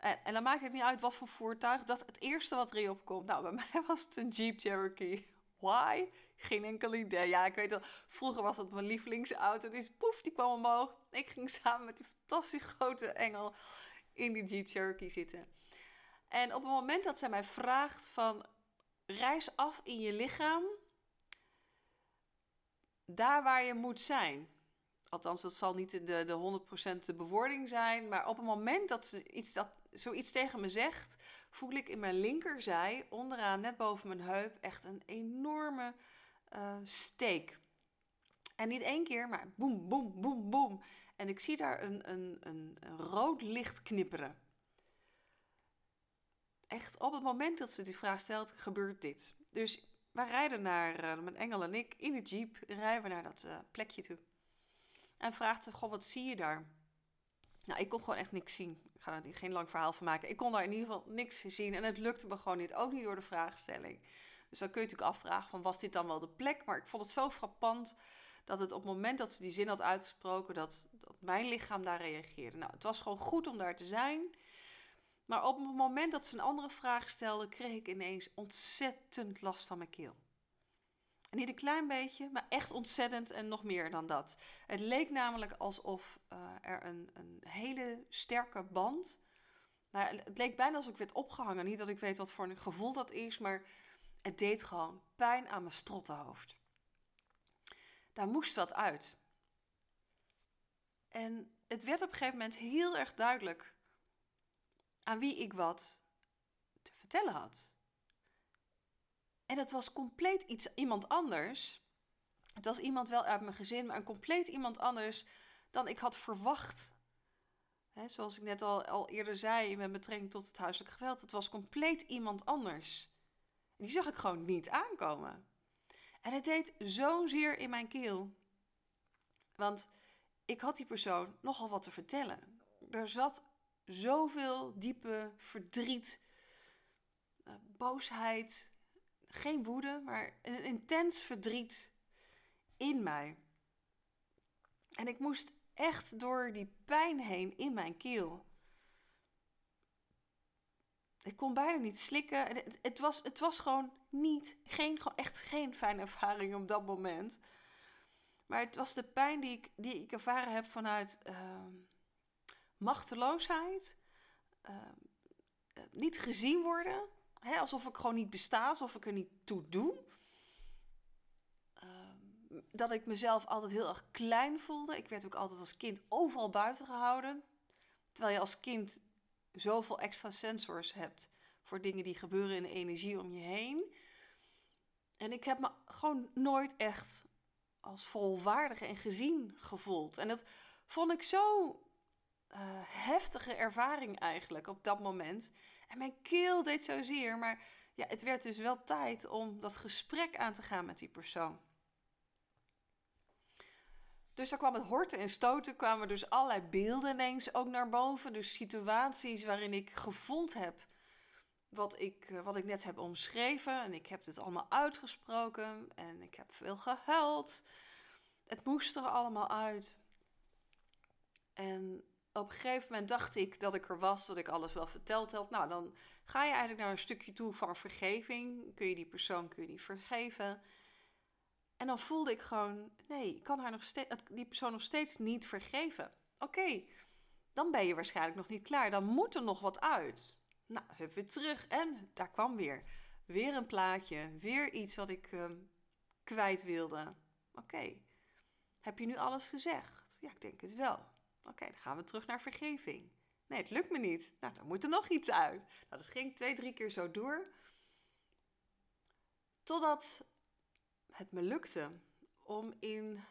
En, 0.03 0.23
en, 0.23 0.33
dan 0.33 0.43
maakt 0.43 0.61
het 0.61 0.71
niet 0.71 0.81
uit 0.81 0.99
wat 0.99 1.15
voor 1.15 1.27
voertuig. 1.27 1.83
Dat 1.83 2.05
het 2.05 2.21
eerste 2.21 2.55
wat 2.55 2.73
erin 2.73 2.89
opkomt. 2.89 3.25
Nou, 3.25 3.43
bij 3.43 3.51
mij 3.71 3.83
was 3.87 4.01
het 4.01 4.17
een 4.17 4.29
Jeep 4.29 4.59
Cherokee. 4.59 5.27
Why? 5.59 6.09
Geen 6.35 6.63
enkel 6.63 6.93
idee. 6.93 7.27
Ja, 7.27 7.45
ik 7.45 7.55
weet 7.55 7.69
wel, 7.69 7.81
vroeger 8.07 8.43
was 8.43 8.55
dat 8.55 8.71
mijn 8.71 8.85
lievelingsauto. 8.85 9.69
Dus 9.69 9.89
poef, 9.97 10.21
die 10.21 10.31
kwam 10.31 10.51
omhoog. 10.51 10.95
Ik 11.11 11.29
ging 11.29 11.49
samen 11.49 11.85
met 11.85 11.97
die 11.97 12.05
fantastisch 12.05 12.63
grote 12.63 13.07
engel 13.07 13.53
in 14.13 14.33
die 14.33 14.43
Jeep 14.43 14.69
Cherokee 14.69 15.09
zitten. 15.09 15.47
En 16.27 16.55
op 16.55 16.61
het 16.61 16.71
moment 16.71 17.03
dat 17.03 17.19
zij 17.19 17.29
mij 17.29 17.43
vraagt 17.43 18.07
van... 18.07 18.45
Reis 19.05 19.55
af 19.55 19.81
in 19.83 19.99
je 19.99 20.13
lichaam. 20.13 20.63
Daar 23.05 23.43
waar 23.43 23.63
je 23.63 23.73
moet 23.73 23.99
zijn. 23.99 24.47
Althans, 25.13 25.41
dat 25.41 25.53
zal 25.53 25.73
niet 25.73 25.91
de, 25.91 26.23
de 26.23 26.61
100% 27.01 27.05
de 27.05 27.13
bewoording 27.13 27.69
zijn. 27.69 28.07
Maar 28.07 28.27
op 28.27 28.37
het 28.37 28.45
moment 28.45 28.89
dat 28.89 29.07
ze 29.07 29.31
iets, 29.31 29.53
dat, 29.53 29.79
zoiets 29.91 30.31
tegen 30.31 30.61
me 30.61 30.69
zegt, 30.69 31.17
voel 31.49 31.71
ik 31.71 31.89
in 31.89 31.99
mijn 31.99 32.19
linkerzij, 32.19 33.05
onderaan, 33.09 33.61
net 33.61 33.77
boven 33.77 34.07
mijn 34.07 34.21
heup, 34.21 34.57
echt 34.61 34.83
een 34.83 35.01
enorme 35.05 35.93
uh, 36.55 36.75
steek. 36.83 37.59
En 38.55 38.69
niet 38.69 38.81
één 38.81 39.03
keer, 39.03 39.29
maar 39.29 39.47
boem, 39.55 39.87
boem, 39.87 40.21
boem, 40.21 40.49
boem. 40.49 40.81
En 41.15 41.29
ik 41.29 41.39
zie 41.39 41.57
daar 41.57 41.83
een, 41.83 42.09
een, 42.09 42.37
een, 42.39 42.77
rood 42.97 43.41
licht 43.41 43.81
knipperen. 43.83 44.37
Echt, 46.67 46.99
op 46.99 47.13
het 47.13 47.23
moment 47.23 47.57
dat 47.57 47.71
ze 47.71 47.81
die 47.81 47.97
vraag 47.97 48.19
stelt, 48.19 48.51
gebeurt 48.51 49.01
dit. 49.01 49.35
Dus 49.49 49.87
wij 50.11 50.27
rijden 50.27 50.61
naar, 50.61 51.03
uh, 51.03 51.23
mijn 51.23 51.35
engel 51.35 51.63
en 51.63 51.73
ik, 51.73 51.93
in 51.97 52.13
de 52.13 52.21
jeep, 52.21 52.57
rijden 52.67 53.03
we 53.03 53.09
naar 53.09 53.23
dat 53.23 53.43
uh, 53.45 53.57
plekje 53.71 54.01
toe. 54.01 54.17
En 55.23 55.33
vraagt 55.33 55.63
ze, 55.63 55.71
goh, 55.71 55.89
wat 55.89 56.03
zie 56.03 56.23
je 56.23 56.35
daar? 56.35 56.67
Nou, 57.65 57.79
ik 57.79 57.89
kon 57.89 57.99
gewoon 57.99 58.19
echt 58.19 58.31
niks 58.31 58.55
zien. 58.55 58.81
Ik 58.93 59.01
ga 59.01 59.23
er 59.23 59.35
geen 59.35 59.51
lang 59.51 59.69
verhaal 59.69 59.93
van 59.93 60.05
maken. 60.05 60.29
Ik 60.29 60.37
kon 60.37 60.51
daar 60.51 60.63
in 60.63 60.71
ieder 60.71 60.85
geval 60.85 61.03
niks 61.07 61.41
zien 61.41 61.73
en 61.73 61.83
het 61.83 61.97
lukte 61.97 62.27
me 62.27 62.37
gewoon 62.37 62.57
niet. 62.57 62.73
Ook 62.73 62.91
niet 62.91 63.03
door 63.03 63.15
de 63.15 63.21
vraagstelling. 63.21 63.99
Dus 64.49 64.59
dan 64.59 64.69
kun 64.69 64.81
je 64.81 64.87
natuurlijk 64.87 65.15
afvragen 65.15 65.49
van 65.49 65.61
was 65.61 65.79
dit 65.79 65.93
dan 65.93 66.07
wel 66.07 66.19
de 66.19 66.27
plek? 66.27 66.65
Maar 66.65 66.77
ik 66.77 66.87
vond 66.87 67.03
het 67.03 67.11
zo 67.11 67.29
frappant 67.29 67.97
dat 68.45 68.59
het 68.59 68.71
op 68.71 68.83
het 68.83 68.91
moment 68.91 69.17
dat 69.17 69.31
ze 69.31 69.41
die 69.41 69.51
zin 69.51 69.67
had 69.67 69.81
uitgesproken, 69.81 70.53
dat, 70.53 70.87
dat 70.91 71.15
mijn 71.19 71.47
lichaam 71.47 71.83
daar 71.83 72.01
reageerde. 72.01 72.57
Nou, 72.57 72.71
het 72.71 72.83
was 72.83 72.99
gewoon 73.01 73.17
goed 73.17 73.47
om 73.47 73.57
daar 73.57 73.75
te 73.75 73.85
zijn. 73.85 74.35
Maar 75.25 75.45
op 75.45 75.57
het 75.57 75.75
moment 75.75 76.11
dat 76.11 76.25
ze 76.25 76.35
een 76.35 76.43
andere 76.43 76.69
vraag 76.69 77.09
stelde, 77.09 77.47
kreeg 77.47 77.75
ik 77.75 77.87
ineens 77.87 78.33
ontzettend 78.33 79.41
last 79.41 79.67
van 79.67 79.77
mijn 79.77 79.89
keel. 79.89 80.15
En 81.33 81.39
niet 81.39 81.49
een 81.49 81.55
klein 81.55 81.87
beetje, 81.87 82.29
maar 82.29 82.45
echt 82.49 82.71
ontzettend 82.71 83.31
en 83.31 83.47
nog 83.47 83.63
meer 83.63 83.89
dan 83.89 84.07
dat. 84.07 84.37
Het 84.67 84.79
leek 84.79 85.09
namelijk 85.09 85.53
alsof 85.53 86.19
uh, 86.33 86.55
er 86.61 86.85
een, 86.85 87.09
een 87.13 87.43
hele 87.47 88.05
sterke 88.09 88.63
band. 88.63 89.21
Nou, 89.89 90.15
het 90.15 90.37
leek 90.37 90.57
bijna 90.57 90.75
alsof 90.75 90.91
ik 90.91 90.97
werd 90.97 91.11
opgehangen. 91.11 91.65
Niet 91.65 91.77
dat 91.77 91.87
ik 91.87 91.99
weet 91.99 92.17
wat 92.17 92.31
voor 92.31 92.45
een 92.45 92.57
gevoel 92.57 92.93
dat 92.93 93.11
is, 93.11 93.37
maar 93.37 93.65
het 94.21 94.37
deed 94.37 94.63
gewoon 94.63 95.03
pijn 95.15 95.47
aan 95.47 95.61
mijn 95.61 95.73
strottenhoofd. 95.73 96.57
Daar 98.13 98.27
moest 98.27 98.55
wat 98.55 98.73
uit. 98.73 99.17
En 101.09 101.57
het 101.67 101.83
werd 101.83 102.01
op 102.01 102.07
een 102.07 102.17
gegeven 102.17 102.37
moment 102.37 102.55
heel 102.55 102.97
erg 102.97 103.13
duidelijk 103.13 103.75
aan 105.03 105.19
wie 105.19 105.37
ik 105.37 105.53
wat 105.53 105.99
te 106.81 106.93
vertellen 106.93 107.33
had. 107.33 107.72
En 109.53 109.59
dat 109.59 109.71
was 109.71 109.93
compleet 109.93 110.41
iets, 110.41 110.73
iemand 110.73 111.09
anders. 111.09 111.81
Het 112.53 112.65
was 112.65 112.79
iemand 112.79 113.09
wel 113.09 113.23
uit 113.23 113.41
mijn 113.41 113.53
gezin, 113.53 113.85
maar 113.85 113.95
een 113.95 114.03
compleet 114.03 114.47
iemand 114.47 114.79
anders 114.79 115.25
dan 115.71 115.87
ik 115.87 115.99
had 115.99 116.17
verwacht. 116.17 116.93
zoals 118.05 118.37
ik 118.37 118.43
net 118.43 118.61
al, 118.61 118.85
al 118.85 119.09
eerder 119.09 119.37
zei 119.37 119.77
met 119.77 119.91
betrekking 119.91 120.31
tot 120.31 120.47
het 120.47 120.57
huiselijk 120.57 120.91
geweld. 120.91 121.21
Het 121.21 121.31
was 121.31 121.49
compleet 121.49 122.01
iemand 122.01 122.45
anders. 122.45 123.09
Die 123.77 123.89
zag 123.89 124.07
ik 124.07 124.15
gewoon 124.15 124.45
niet 124.45 124.69
aankomen. 124.69 125.47
En 126.21 126.33
het 126.33 126.43
deed 126.43 126.73
zo'n 126.77 127.27
zeer 127.27 127.57
in 127.57 127.69
mijn 127.69 127.87
keel. 127.87 128.33
Want 129.55 129.89
ik 130.45 130.61
had 130.61 130.77
die 130.77 130.85
persoon 130.85 131.37
nogal 131.41 131.69
wat 131.69 131.83
te 131.83 131.91
vertellen. 131.91 132.61
Er 132.89 133.09
zat 133.09 133.43
zoveel 133.85 134.79
diepe 134.79 135.31
verdriet, 135.37 136.21
eh, 137.43 137.53
boosheid, 137.77 138.72
geen 139.35 139.63
woede, 139.63 140.01
maar 140.05 140.39
een 140.41 140.63
intens 140.63 141.21
verdriet 141.21 141.91
in 142.77 143.03
mij. 143.03 143.37
En 144.91 145.07
ik 145.07 145.19
moest 145.19 145.53
echt 145.73 146.19
door 146.19 146.51
die 146.51 146.75
pijn 146.85 147.19
heen 147.19 147.57
in 147.57 147.73
mijn 147.73 147.97
keel. 147.97 148.45
Ik 151.21 151.37
kon 151.37 151.53
bijna 151.53 151.77
niet 151.77 151.99
slikken. 151.99 152.63
Het, 152.81 152.99
was, 152.99 153.23
het 153.23 153.39
was 153.39 153.59
gewoon 153.59 153.93
niet, 154.09 154.57
geen, 154.63 154.99
echt 155.15 155.37
geen 155.37 155.75
fijne 155.75 156.01
ervaring 156.01 156.55
op 156.55 156.67
dat 156.67 156.85
moment. 156.85 157.39
Maar 158.45 158.59
het 158.59 158.75
was 158.75 158.93
de 158.93 159.03
pijn 159.03 159.39
die 159.39 159.51
ik, 159.51 159.71
die 159.75 159.95
ik 159.95 160.11
ervaren 160.11 160.53
heb 160.53 160.65
vanuit 160.65 161.17
uh, 161.23 161.65
machteloosheid. 162.77 163.95
Uh, 164.69 164.75
niet 165.91 166.19
gezien 166.19 166.61
worden. 166.61 167.09
Hè, 167.43 167.59
alsof 167.59 167.85
ik 167.85 167.95
gewoon 167.95 168.15
niet 168.15 168.29
besta, 168.29 168.67
alsof 168.67 168.95
ik 168.95 169.05
er 169.05 169.13
niet 169.13 169.29
toe 169.43 169.69
doe. 169.69 170.03
Uh, 171.83 171.89
dat 172.71 172.91
ik 172.91 173.05
mezelf 173.05 173.45
altijd 173.45 173.71
heel 173.71 173.87
erg 173.87 174.05
klein 174.11 174.59
voelde. 174.59 174.97
Ik 174.97 175.07
werd 175.07 175.25
ook 175.25 175.35
altijd 175.35 175.59
als 175.59 175.77
kind 175.77 176.01
overal 176.09 176.49
buiten 176.49 176.85
gehouden. 176.85 177.43
Terwijl 178.11 178.33
je 178.33 178.41
als 178.41 178.59
kind 178.59 178.99
zoveel 179.51 179.99
extra 179.99 180.31
sensors 180.31 180.93
hebt 180.93 181.29
voor 181.61 181.81
dingen 181.81 182.03
die 182.03 182.15
gebeuren 182.15 182.55
in 182.55 182.63
de 182.63 182.69
energie 182.69 183.19
om 183.19 183.33
je 183.33 183.41
heen. 183.41 183.93
En 185.17 185.31
ik 185.31 185.43
heb 185.43 185.59
me 185.59 185.71
gewoon 185.85 186.29
nooit 186.33 186.75
echt 186.75 187.23
als 187.79 188.05
volwaardig 188.05 188.81
en 188.81 188.97
gezien 188.97 189.55
gevoeld. 189.57 190.17
En 190.17 190.27
dat 190.27 190.43
vond 190.85 191.11
ik 191.11 191.23
zo 191.23 191.69
uh, 192.51 192.57
heftige 192.87 193.55
ervaring 193.55 194.19
eigenlijk 194.19 194.67
op 194.67 194.83
dat 194.83 194.99
moment. 194.99 195.51
En 195.93 195.99
mijn 195.99 196.21
keel 196.21 196.63
deed 196.63 196.83
zozeer, 196.83 197.37
maar 197.37 197.61
ja, 197.93 198.05
het 198.07 198.21
werd 198.21 198.43
dus 198.43 198.57
wel 198.57 198.83
tijd 198.83 199.27
om 199.27 199.59
dat 199.59 199.75
gesprek 199.75 200.37
aan 200.37 200.53
te 200.53 200.61
gaan 200.61 200.85
met 200.85 200.97
die 200.97 201.09
persoon. 201.09 201.59
Dus 204.33 204.49
daar 204.49 204.59
kwam 204.59 204.73
het 204.73 204.83
horten 204.83 205.19
en 205.19 205.29
stoten, 205.29 205.75
kwamen 205.75 206.07
dus 206.07 206.29
allerlei 206.29 206.61
beelden 206.61 207.11
ineens 207.11 207.53
ook 207.53 207.67
naar 207.67 207.89
boven. 207.89 208.33
Dus 208.33 208.53
situaties 208.53 209.43
waarin 209.43 209.73
ik 209.73 209.89
gevoeld 209.89 210.53
heb 210.53 210.87
wat 211.69 211.99
ik, 211.99 212.25
eh, 212.29 212.41
wat 212.41 212.55
ik 212.55 212.65
net 212.65 212.83
heb 212.83 212.97
omschreven. 212.97 213.81
En 213.83 213.93
ik 213.93 214.07
heb 214.07 214.23
dit 214.23 214.37
allemaal 214.37 214.71
uitgesproken 214.71 215.89
en 215.95 216.21
ik 216.21 216.35
heb 216.35 216.53
veel 216.53 216.77
gehuild. 216.77 217.63
Het 218.47 218.65
moest 218.65 218.95
er 218.95 219.07
allemaal 219.07 219.49
uit. 219.49 219.97
En 221.53 222.03
op 222.33 222.49
een 222.49 222.57
gegeven 222.57 222.87
moment 222.89 223.07
dacht 223.09 223.35
ik 223.35 223.59
dat 223.59 223.73
ik 223.75 223.89
er 223.89 223.99
was, 223.99 224.27
dat 224.27 224.37
ik 224.37 224.47
alles 224.47 224.73
wel 224.73 224.87
verteld 224.87 225.31
had. 225.31 225.49
Nou, 225.49 225.69
dan 225.69 225.95
ga 226.23 226.43
je 226.43 226.51
eigenlijk 226.51 226.81
naar 226.81 226.91
een 226.91 226.97
stukje 226.97 227.31
toe 227.31 227.53
van 227.53 227.75
vergeving. 227.75 228.75
Kun 228.75 228.87
je 228.87 228.95
die 228.95 229.05
persoon 229.05 229.47
kun 229.47 229.61
je 229.61 229.67
die 229.67 229.81
vergeven? 229.81 230.61
En 231.77 231.87
dan 231.87 231.99
voelde 231.99 232.31
ik 232.31 232.41
gewoon, 232.41 232.91
nee, 233.07 233.35
ik 233.35 233.43
kan 233.43 233.59
haar 233.59 233.71
nog 233.71 233.83
steeds, 233.83 234.15
die 234.31 234.45
persoon 234.45 234.71
nog 234.71 234.81
steeds 234.81 235.17
niet 235.17 235.47
vergeven. 235.47 236.11
Oké, 236.39 236.83
dan 237.53 237.71
ben 237.71 237.85
je 237.85 237.95
waarschijnlijk 237.95 238.37
nog 238.37 238.49
niet 238.49 238.63
klaar. 238.63 238.91
Dan 238.91 239.03
moet 239.03 239.35
er 239.35 239.43
nog 239.43 239.59
wat 239.59 239.79
uit. 239.79 240.37
Nou, 240.65 240.85
heb 240.93 241.15
weer 241.15 241.27
terug 241.27 241.67
en 241.67 242.09
daar 242.13 242.31
kwam 242.31 242.55
weer. 242.55 242.83
Weer 243.25 243.55
een 243.55 243.65
plaatje, 243.65 244.37
weer 244.39 244.71
iets 244.71 244.95
wat 244.95 245.09
ik 245.09 245.31
uh, 245.31 245.45
kwijt 246.23 246.63
wilde. 246.63 247.15
Oké, 247.53 248.01
heb 248.79 248.99
je 248.99 249.05
nu 249.05 249.17
alles 249.17 249.49
gezegd? 249.49 250.17
Ja, 250.19 250.29
ik 250.29 250.41
denk 250.41 250.61
het 250.61 250.75
wel. 250.75 251.12
Oké, 251.43 251.65
dan 251.65 251.75
gaan 251.75 251.97
we 251.97 252.03
terug 252.03 252.25
naar 252.25 252.41
vergeving. 252.41 253.11
Nee, 253.47 253.59
het 253.61 253.69
lukt 253.69 253.91
me 253.91 253.97
niet. 253.97 254.33
Nou, 254.39 254.53
dan 254.53 254.67
moet 254.67 254.83
er 254.83 254.89
nog 254.89 255.07
iets 255.07 255.31
uit. 255.31 255.61
Nou, 255.61 256.01
dat 256.01 256.07
ging 256.07 256.35
twee, 256.35 256.55
drie 256.55 256.73
keer 256.73 256.89
zo 256.89 257.11
door. 257.11 257.53
Totdat 259.63 260.25
het 261.11 261.31
me 261.31 261.41
lukte 261.41 261.99
om 262.39 262.73
in 262.79 263.23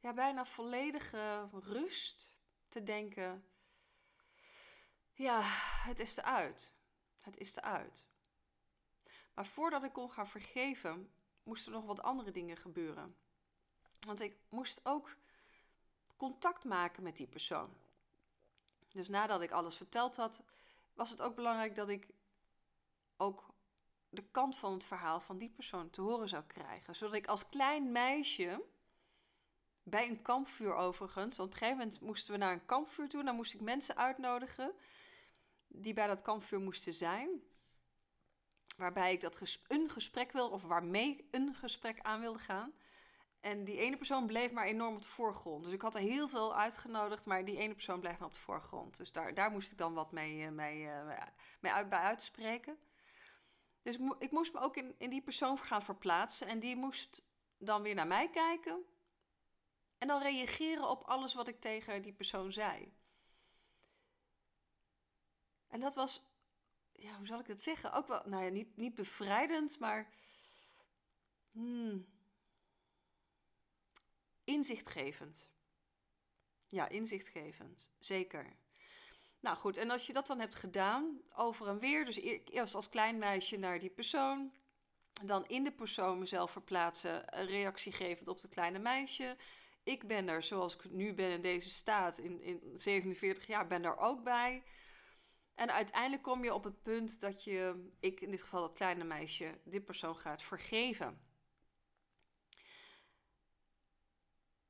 ja, 0.00 0.12
bijna 0.12 0.44
volledige 0.44 1.48
rust 1.52 2.34
te 2.68 2.82
denken: 2.82 3.48
ja, 5.12 5.40
het 5.88 5.98
is 5.98 6.16
eruit. 6.16 6.82
Het 7.20 7.36
is 7.36 7.56
eruit. 7.56 8.06
Maar 9.34 9.46
voordat 9.46 9.84
ik 9.84 9.92
kon 9.92 10.10
gaan 10.10 10.28
vergeven, 10.28 11.14
moesten 11.42 11.72
nog 11.72 11.84
wat 11.84 12.02
andere 12.02 12.30
dingen 12.30 12.56
gebeuren. 12.56 13.16
Want 14.06 14.20
ik 14.20 14.36
moest 14.48 14.80
ook 14.82 15.16
contact 16.16 16.64
maken 16.64 17.02
met 17.02 17.16
die 17.16 17.26
persoon. 17.26 17.70
Dus 18.88 19.08
nadat 19.08 19.42
ik 19.42 19.50
alles 19.50 19.76
verteld 19.76 20.16
had, 20.16 20.42
was 20.94 21.10
het 21.10 21.22
ook 21.22 21.34
belangrijk 21.34 21.74
dat 21.74 21.88
ik 21.88 22.08
ook 23.16 23.46
de 24.08 24.24
kant 24.30 24.56
van 24.56 24.72
het 24.72 24.84
verhaal 24.84 25.20
van 25.20 25.38
die 25.38 25.50
persoon 25.50 25.90
te 25.90 26.00
horen 26.00 26.28
zou 26.28 26.44
krijgen. 26.44 26.96
Zodat 26.96 27.14
ik 27.14 27.26
als 27.26 27.48
klein 27.48 27.92
meisje, 27.92 28.64
bij 29.82 30.08
een 30.08 30.22
kampvuur 30.22 30.74
overigens, 30.74 31.36
want 31.36 31.48
op 31.48 31.54
een 31.54 31.60
gegeven 31.60 31.78
moment 31.78 32.00
moesten 32.00 32.32
we 32.32 32.38
naar 32.38 32.52
een 32.52 32.66
kampvuur 32.66 33.08
toe, 33.08 33.24
dan 33.24 33.34
moest 33.34 33.54
ik 33.54 33.60
mensen 33.60 33.96
uitnodigen 33.96 34.72
die 35.66 35.94
bij 35.94 36.06
dat 36.06 36.22
kampvuur 36.22 36.60
moesten 36.60 36.94
zijn. 36.94 37.28
Waarbij 38.76 39.12
ik 39.12 39.20
dat 39.20 39.40
een 39.68 39.90
gesprek 39.90 40.32
wil, 40.32 40.48
of 40.48 40.62
waarmee 40.62 41.28
een 41.30 41.54
gesprek 41.54 42.00
aan 42.00 42.20
wilde 42.20 42.38
gaan. 42.38 42.72
En 43.44 43.64
die 43.64 43.78
ene 43.78 43.96
persoon 43.96 44.26
bleef 44.26 44.52
maar 44.52 44.66
enorm 44.66 44.94
op 44.94 45.02
de 45.02 45.08
voorgrond. 45.08 45.64
Dus 45.64 45.72
ik 45.72 45.82
had 45.82 45.94
er 45.94 46.00
heel 46.00 46.28
veel 46.28 46.56
uitgenodigd, 46.56 47.26
maar 47.26 47.44
die 47.44 47.56
ene 47.56 47.74
persoon 47.74 48.00
bleef 48.00 48.18
maar 48.18 48.28
op 48.28 48.34
de 48.34 48.40
voorgrond. 48.40 48.96
Dus 48.96 49.12
daar, 49.12 49.34
daar 49.34 49.50
moest 49.50 49.72
ik 49.72 49.78
dan 49.78 49.94
wat 49.94 50.12
mee, 50.12 50.44
eh, 50.44 50.50
mee, 50.50 50.88
eh, 50.88 51.26
mee 51.60 51.72
uit, 51.72 51.88
bij 51.88 51.98
uitspreken. 51.98 52.78
Dus 53.82 53.98
ik 54.18 54.30
moest 54.30 54.52
me 54.52 54.60
ook 54.60 54.76
in, 54.76 54.94
in 54.98 55.10
die 55.10 55.22
persoon 55.22 55.58
gaan 55.58 55.82
verplaatsen. 55.82 56.46
En 56.46 56.60
die 56.60 56.76
moest 56.76 57.22
dan 57.58 57.82
weer 57.82 57.94
naar 57.94 58.06
mij 58.06 58.30
kijken. 58.30 58.84
En 59.98 60.08
dan 60.08 60.22
reageren 60.22 60.88
op 60.88 61.02
alles 61.02 61.34
wat 61.34 61.48
ik 61.48 61.60
tegen 61.60 62.02
die 62.02 62.12
persoon 62.12 62.52
zei. 62.52 62.92
En 65.68 65.80
dat 65.80 65.94
was, 65.94 66.22
ja, 66.92 67.16
hoe 67.16 67.26
zal 67.26 67.40
ik 67.40 67.46
het 67.46 67.62
zeggen? 67.62 67.92
Ook 67.92 68.06
wel, 68.06 68.22
nou 68.24 68.44
ja, 68.44 68.50
niet, 68.50 68.76
niet 68.76 68.94
bevrijdend, 68.94 69.78
maar 69.78 70.12
hmm, 71.50 72.13
inzichtgevend. 74.44 75.50
Ja, 76.66 76.88
inzichtgevend, 76.88 77.90
zeker. 77.98 78.56
Nou 79.40 79.56
goed, 79.56 79.76
en 79.76 79.90
als 79.90 80.06
je 80.06 80.12
dat 80.12 80.26
dan 80.26 80.38
hebt 80.40 80.54
gedaan, 80.54 81.20
over 81.34 81.68
en 81.68 81.78
weer, 81.78 82.04
dus 82.04 82.20
eerst 82.44 82.74
als 82.74 82.88
klein 82.88 83.18
meisje 83.18 83.56
naar 83.56 83.78
die 83.78 83.90
persoon, 83.90 84.52
dan 85.22 85.46
in 85.46 85.64
de 85.64 85.72
persoon 85.72 86.18
mezelf 86.18 86.50
verplaatsen, 86.50 87.38
een 87.38 87.46
reactie 87.46 87.92
gevend 87.92 88.28
op 88.28 88.42
het 88.42 88.50
kleine 88.50 88.78
meisje. 88.78 89.36
Ik 89.82 90.06
ben 90.06 90.28
er, 90.28 90.42
zoals 90.42 90.74
ik 90.74 90.90
nu 90.90 91.14
ben 91.14 91.30
in 91.30 91.40
deze 91.40 91.70
staat, 91.70 92.18
in, 92.18 92.42
in 92.42 92.74
47 92.78 93.46
jaar, 93.46 93.66
ben 93.66 93.84
er 93.84 93.96
ook 93.96 94.22
bij. 94.24 94.62
En 95.54 95.72
uiteindelijk 95.72 96.22
kom 96.22 96.44
je 96.44 96.54
op 96.54 96.64
het 96.64 96.82
punt 96.82 97.20
dat 97.20 97.44
je, 97.44 97.90
ik 98.00 98.20
in 98.20 98.30
dit 98.30 98.42
geval 98.42 98.60
dat 98.60 98.76
kleine 98.76 99.04
meisje, 99.04 99.58
dit 99.64 99.84
persoon 99.84 100.16
gaat 100.16 100.42
vergeven. 100.42 101.23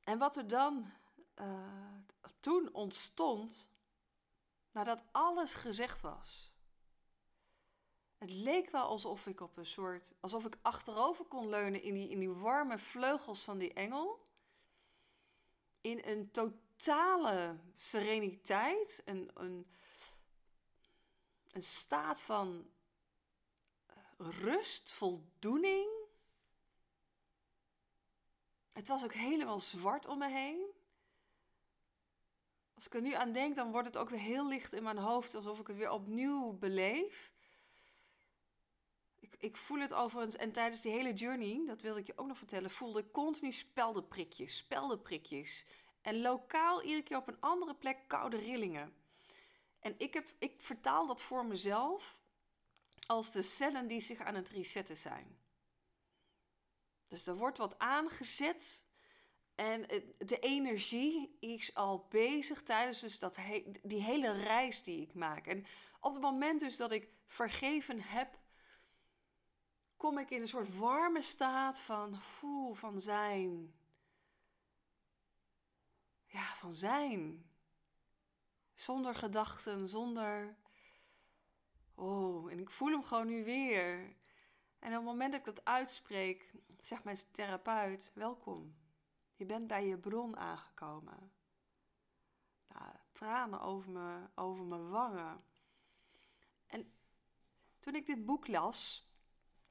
En 0.04 0.18
wat 0.18 0.36
er 0.36 0.46
dan 0.46 0.92
uh, 1.40 1.96
toen 2.40 2.68
ontstond, 2.72 3.70
nadat 4.70 5.04
alles 5.12 5.54
gezegd 5.54 6.00
was. 6.00 6.52
Het 8.18 8.30
leek 8.30 8.70
wel 8.70 8.84
alsof 8.84 9.26
ik 9.26 9.40
op 9.40 9.56
een 9.56 9.66
soort, 9.66 10.12
alsof 10.20 10.44
ik 10.44 10.56
achterover 10.62 11.24
kon 11.24 11.48
leunen 11.48 11.82
in 11.82 11.94
die, 11.94 12.08
in 12.08 12.18
die 12.18 12.30
warme 12.30 12.78
vleugels 12.78 13.44
van 13.44 13.58
die 13.58 13.72
engel. 13.72 14.20
In 15.80 16.00
een 16.04 16.30
totale 16.30 17.58
sereniteit, 17.76 19.02
een, 19.04 19.30
een, 19.34 19.66
een 21.52 21.62
staat 21.62 22.22
van 22.22 22.70
rust, 24.16 24.92
voldoening. 24.92 26.03
Het 28.74 28.88
was 28.88 29.04
ook 29.04 29.12
helemaal 29.12 29.60
zwart 29.60 30.06
om 30.06 30.18
me 30.18 30.28
heen. 30.28 30.66
Als 32.74 32.86
ik 32.86 32.94
er 32.94 33.00
nu 33.00 33.12
aan 33.12 33.32
denk, 33.32 33.56
dan 33.56 33.70
wordt 33.70 33.86
het 33.86 33.96
ook 33.96 34.10
weer 34.10 34.18
heel 34.18 34.48
licht 34.48 34.72
in 34.72 34.82
mijn 34.82 34.98
hoofd, 34.98 35.34
alsof 35.34 35.58
ik 35.58 35.66
het 35.66 35.76
weer 35.76 35.90
opnieuw 35.90 36.52
beleef. 36.52 37.32
Ik, 39.20 39.34
ik 39.38 39.56
voel 39.56 39.78
het 39.78 39.92
overigens, 39.92 40.36
en 40.36 40.52
tijdens 40.52 40.80
die 40.80 40.92
hele 40.92 41.12
journey, 41.12 41.66
dat 41.66 41.80
wilde 41.80 42.00
ik 42.00 42.06
je 42.06 42.18
ook 42.18 42.26
nog 42.26 42.38
vertellen, 42.38 42.70
voelde 42.70 43.00
ik 43.00 43.12
continu 43.12 43.52
speldenprikjes, 43.52 44.56
speldenprikjes. 44.56 45.66
En 46.00 46.20
lokaal 46.20 46.82
iedere 46.82 47.02
keer 47.02 47.16
op 47.16 47.28
een 47.28 47.40
andere 47.40 47.74
plek 47.74 47.98
koude 48.06 48.36
rillingen. 48.36 48.94
En 49.78 49.94
ik, 49.98 50.14
heb, 50.14 50.28
ik 50.38 50.60
vertaal 50.60 51.06
dat 51.06 51.22
voor 51.22 51.46
mezelf 51.46 52.22
als 53.06 53.32
de 53.32 53.42
cellen 53.42 53.86
die 53.86 54.00
zich 54.00 54.20
aan 54.20 54.34
het 54.34 54.48
resetten 54.48 54.96
zijn. 54.96 55.38
Dus 57.14 57.26
er 57.26 57.36
wordt 57.36 57.58
wat 57.58 57.78
aangezet 57.78 58.84
en 59.54 59.86
de 60.18 60.38
energie 60.38 61.36
is 61.40 61.74
al 61.74 62.06
bezig 62.08 62.62
tijdens 62.62 63.00
dus 63.00 63.18
dat 63.18 63.38
die 63.82 64.02
hele 64.02 64.32
reis 64.32 64.82
die 64.82 65.00
ik 65.00 65.14
maak. 65.14 65.46
En 65.46 65.66
op 66.00 66.12
het 66.12 66.22
moment 66.22 66.60
dus 66.60 66.76
dat 66.76 66.92
ik 66.92 67.08
vergeven 67.26 68.00
heb, 68.00 68.38
kom 69.96 70.18
ik 70.18 70.30
in 70.30 70.40
een 70.40 70.48
soort 70.48 70.76
warme 70.76 71.22
staat 71.22 71.80
van, 71.80 72.20
voel, 72.20 72.74
van 72.74 73.00
zijn. 73.00 73.74
Ja, 76.26 76.54
van 76.54 76.74
zijn. 76.74 77.50
Zonder 78.72 79.14
gedachten, 79.14 79.88
zonder. 79.88 80.56
Oh, 81.94 82.50
en 82.50 82.58
ik 82.58 82.70
voel 82.70 82.90
hem 82.90 83.04
gewoon 83.04 83.26
nu 83.26 83.44
weer. 83.44 84.16
En 84.84 84.90
op 84.90 84.96
het 84.96 85.04
moment 85.04 85.32
dat 85.32 85.40
ik 85.40 85.54
dat 85.54 85.64
uitspreek, 85.64 86.52
zegt 86.80 87.04
mijn 87.04 87.16
therapeut: 87.32 88.12
welkom. 88.14 88.74
Je 89.34 89.46
bent 89.46 89.66
bij 89.66 89.86
je 89.86 89.98
bron 89.98 90.36
aangekomen. 90.36 91.32
Nou, 92.68 92.90
tranen 93.12 93.60
over, 93.60 93.90
me, 93.90 94.28
over 94.34 94.64
mijn 94.64 94.88
wangen. 94.88 95.44
En 96.66 96.92
toen 97.78 97.94
ik 97.94 98.06
dit 98.06 98.24
boek 98.24 98.46
las, 98.46 99.08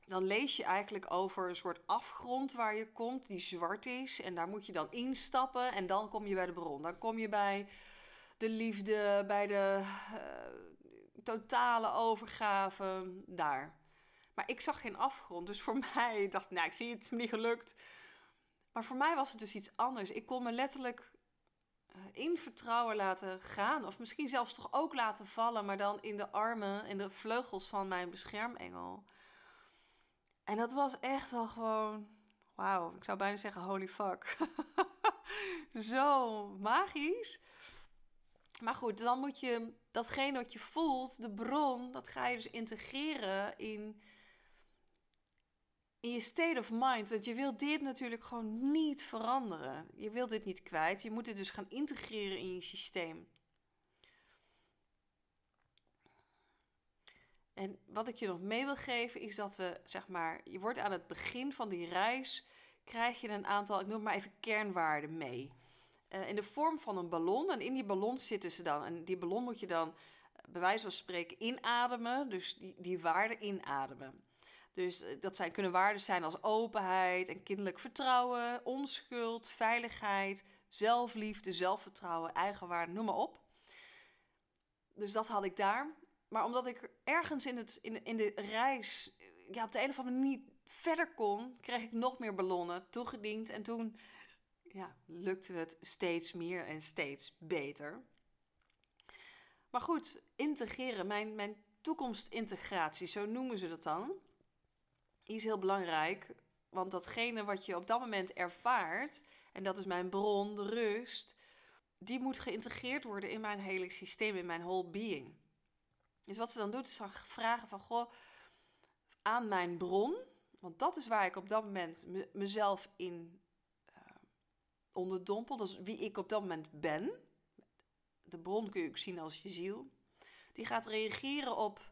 dan 0.06 0.24
lees 0.24 0.58
je 0.58 0.64
eigenlijk 0.64 1.12
over 1.12 1.50
een 1.50 1.56
soort 1.56 1.88
afgrond 1.88 2.52
waar 2.52 2.76
je 2.76 2.92
komt, 2.92 3.28
die 3.28 3.40
zwart 3.40 3.86
is. 3.86 4.22
En 4.22 4.36
daar 4.36 4.48
moet 4.48 4.66
je 4.66 4.74
dan 4.74 4.92
instappen 4.92 5.74
en 5.74 5.88
dan 5.88 6.10
kom 6.10 6.26
je 6.26 6.36
bij 6.36 6.46
de 6.46 6.54
bron. 6.54 6.82
Dan 6.82 6.98
kom 6.98 7.18
je 7.18 7.30
bij 7.30 7.68
de 8.38 8.50
liefde, 8.50 9.24
bij 9.28 9.48
de 9.48 9.80
uh, 10.14 11.24
totale 11.24 11.92
overgave, 11.92 13.22
daar. 13.26 13.82
Maar 14.34 14.50
ik 14.50 14.62
zag 14.62 14.82
geen 14.82 14.98
afgrond, 14.98 15.48
dus 15.48 15.62
voor 15.62 15.80
mij 15.96 16.28
dacht 16.30 16.50
nou, 16.50 16.66
ik 16.66 16.74
zie 16.74 16.90
het, 16.90 17.12
niet 17.12 17.30
gelukt. 17.30 17.76
Maar 18.72 18.84
voor 18.84 18.98
mij 18.98 19.16
was 19.16 19.32
het 19.32 19.40
dus 19.40 19.56
iets 19.56 19.76
anders. 19.76 20.12
Ik 20.12 20.26
kon 20.26 20.44
me 20.44 20.52
letterlijk 20.52 21.12
uh, 21.96 22.02
in 22.12 22.38
vertrouwen 22.38 22.96
laten 22.96 23.42
gaan. 23.42 23.86
Of 23.86 24.00
misschien 24.00 24.28
zelfs 24.28 24.54
toch 24.54 24.68
ook 24.72 24.94
laten 24.94 25.28
vallen, 25.28 25.66
maar 25.66 25.78
dan 25.78 26.02
in 26.02 26.18
de 26.18 26.32
armen, 26.32 26.86
in 26.86 26.98
de 26.98 27.10
vleugels 27.10 27.68
van 27.68 27.88
mijn 27.88 28.10
beschermengel. 28.10 29.06
En 30.44 30.58
dat 30.58 30.74
was 30.74 31.00
echt 31.00 31.32
wel 31.32 31.48
gewoon, 31.48 32.08
wauw, 32.56 32.96
ik 32.96 33.04
zou 33.04 33.18
bijna 33.18 33.38
zeggen 33.38 33.62
holy 33.62 33.88
fuck. 33.88 34.38
Zo 35.74 36.48
magisch. 36.50 37.42
Maar 38.62 38.76
goed, 38.76 38.98
dan 38.98 39.20
moet 39.20 39.40
je 39.40 39.74
datgene 39.92 40.38
wat 40.38 40.54
je 40.54 40.60
voelt, 40.60 41.22
de 41.22 41.32
bron, 41.32 41.92
dat 41.92 42.08
ga 42.08 42.28
je 42.28 42.36
dus 42.36 42.50
integreren 42.50 43.58
in 43.58 44.02
in 46.04 46.12
je 46.12 46.20
state 46.20 46.60
of 46.60 46.72
mind. 46.72 47.10
Want 47.10 47.26
je 47.26 47.34
wilt 47.34 47.60
dit 47.60 47.82
natuurlijk 47.82 48.24
gewoon 48.24 48.72
niet 48.72 49.04
veranderen. 49.04 49.88
Je 49.96 50.10
wilt 50.10 50.30
dit 50.30 50.46
niet 50.46 50.64
kwijt. 50.64 51.02
Je 51.02 51.12
moet 51.12 51.26
dit 51.26 51.36
dus 51.36 51.50
gaan 51.50 51.66
integreren 51.70 52.38
in 52.38 52.54
je 52.54 52.62
systeem. 52.62 53.28
En 57.54 57.80
wat 57.86 58.08
ik 58.08 58.16
je 58.16 58.28
nog 58.28 58.42
mee 58.42 58.66
wil 58.66 58.76
geven 58.76 59.22
is 59.22 59.36
dat 59.36 59.56
we, 59.56 59.80
zeg 59.84 60.08
maar, 60.08 60.42
je 60.44 60.60
wordt 60.60 60.80
aan 60.80 60.92
het 60.92 61.08
begin 61.08 61.54
van 61.54 61.70
die 61.70 61.90
reis, 61.90 62.48
krijg 62.84 63.22
je 63.22 63.30
een 63.30 63.46
aantal, 63.46 63.80
ik 63.80 63.88
noem 63.88 64.02
maar 64.02 64.16
even 64.16 64.40
kernwaarden 64.40 65.18
mee. 65.18 65.52
Uh, 66.10 66.30
in 66.30 66.36
de 66.36 66.44
vorm 66.44 66.80
van 66.80 66.98
een 66.98 67.10
ballon. 67.10 67.52
En 67.52 67.62
in 67.62 67.74
die 67.74 67.86
ballon 67.86 68.18
zitten 68.18 68.52
ze 68.52 68.64
dan. 68.64 68.84
En 68.84 69.04
die 69.04 69.18
ballon 69.18 69.44
moet 69.44 69.60
je 69.60 69.68
dan, 69.68 69.94
bij 70.50 70.62
wijze 70.62 70.82
van 70.82 70.92
spreken, 70.92 71.44
inademen. 71.44 72.30
Dus 72.30 72.56
die, 72.56 72.76
die 72.78 73.00
waarden 73.00 73.46
inademen. 73.46 74.24
Dus 74.74 75.02
eh, 75.02 75.22
dat 75.22 75.36
zijn, 75.36 75.52
kunnen 75.52 75.72
waarden 75.72 76.02
zijn 76.02 76.24
als 76.24 76.44
openheid 76.44 77.30
en 77.30 77.44
kinderlijk 77.44 77.80
vertrouwen, 77.80 78.66
onschuld, 78.66 79.48
veiligheid, 79.48 80.44
zelfliefde, 80.68 81.52
zelfvertrouwen, 81.52 82.34
eigenwaarde, 82.34 82.92
noem 82.92 83.06
maar 83.06 83.16
op. 83.16 83.40
Dus 84.94 85.12
dat 85.12 85.28
had 85.28 85.44
ik 85.44 85.56
daar. 85.56 85.94
Maar 86.28 86.46
omdat 86.46 86.68
ik 86.68 86.90
ergens 87.04 87.46
in, 87.46 87.58
het, 87.58 87.80
in, 87.82 88.06
in 88.06 88.18
de 88.18 88.34
reis 88.36 89.18
ja, 89.52 89.64
op 89.64 89.72
de 89.72 89.82
een 89.82 89.90
of 89.90 90.00
andere 90.00 90.18
manier 90.18 90.38
niet 90.38 90.52
verder 90.66 91.14
kon, 91.14 91.58
kreeg 91.62 91.82
ik 91.82 91.92
nog 91.92 92.20
meer 92.20 92.36
ballonnen 92.36 92.90
toegediend. 92.90 93.50
En 93.50 93.64
toen 93.64 93.98
ja, 94.64 94.96
lukte 95.06 95.54
het 95.54 95.78
steeds 95.82 96.34
meer 96.34 96.66
en 96.66 96.82
steeds 96.82 97.36
beter. 97.40 98.04
Maar 99.70 99.82
goed, 99.82 100.22
integreren, 100.36 101.08
mijn, 101.08 101.36
mijn 101.36 101.64
toekomstintegratie, 101.82 103.08
zo 103.08 103.26
noemen 103.26 103.58
ze 103.58 103.68
dat 103.68 103.84
dan 103.84 104.12
is 105.24 105.44
heel 105.44 105.60
belangrijk. 105.60 106.28
Want 106.70 106.92
datgene 106.92 107.44
wat 107.44 107.66
je 107.66 107.76
op 107.76 107.88
dat 107.88 108.00
moment 108.00 108.34
ervaart, 108.34 109.22
en 109.52 109.64
dat 109.64 109.78
is 109.78 109.86
mijn 109.86 110.10
bron, 110.10 110.56
de 110.56 110.64
rust, 110.64 111.36
die 111.98 112.20
moet 112.20 112.40
geïntegreerd 112.40 113.04
worden 113.04 113.32
in 113.32 113.42
mijn 113.42 113.60
hele 113.60 113.90
systeem, 113.90 114.36
in 114.36 114.46
mijn 114.46 114.62
whole 114.62 114.90
being. 114.90 115.36
Dus 116.24 116.38
wat 116.38 116.52
ze 116.52 116.58
dan 116.58 116.72
doet, 116.72 116.88
is 116.88 116.98
dan 116.98 117.12
vragen 117.12 117.68
van, 117.68 117.80
goh, 117.80 118.12
aan 119.22 119.48
mijn 119.48 119.78
bron, 119.78 120.16
want 120.60 120.80
dat 120.80 120.98
is 120.98 121.08
waar 121.08 121.26
ik 121.26 121.36
op 121.36 121.50
dat 121.50 121.64
moment 121.64 122.06
mezelf 122.34 122.90
in 122.96 123.42
uh, 123.96 124.02
onderdompel, 124.92 125.58
dat 125.58 125.68
is 125.68 125.80
wie 125.80 125.98
ik 125.98 126.18
op 126.18 126.30
dat 126.30 126.42
moment 126.42 126.68
ben. 126.72 127.12
De 128.24 128.40
bron 128.40 128.70
kun 128.70 128.82
je 128.82 128.90
ook 128.90 128.98
zien 128.98 129.20
als 129.20 129.42
je 129.42 129.50
ziel. 129.50 129.92
Die 130.54 130.66
gaat 130.66 130.86
reageren 130.86 131.58
op, 131.58 131.92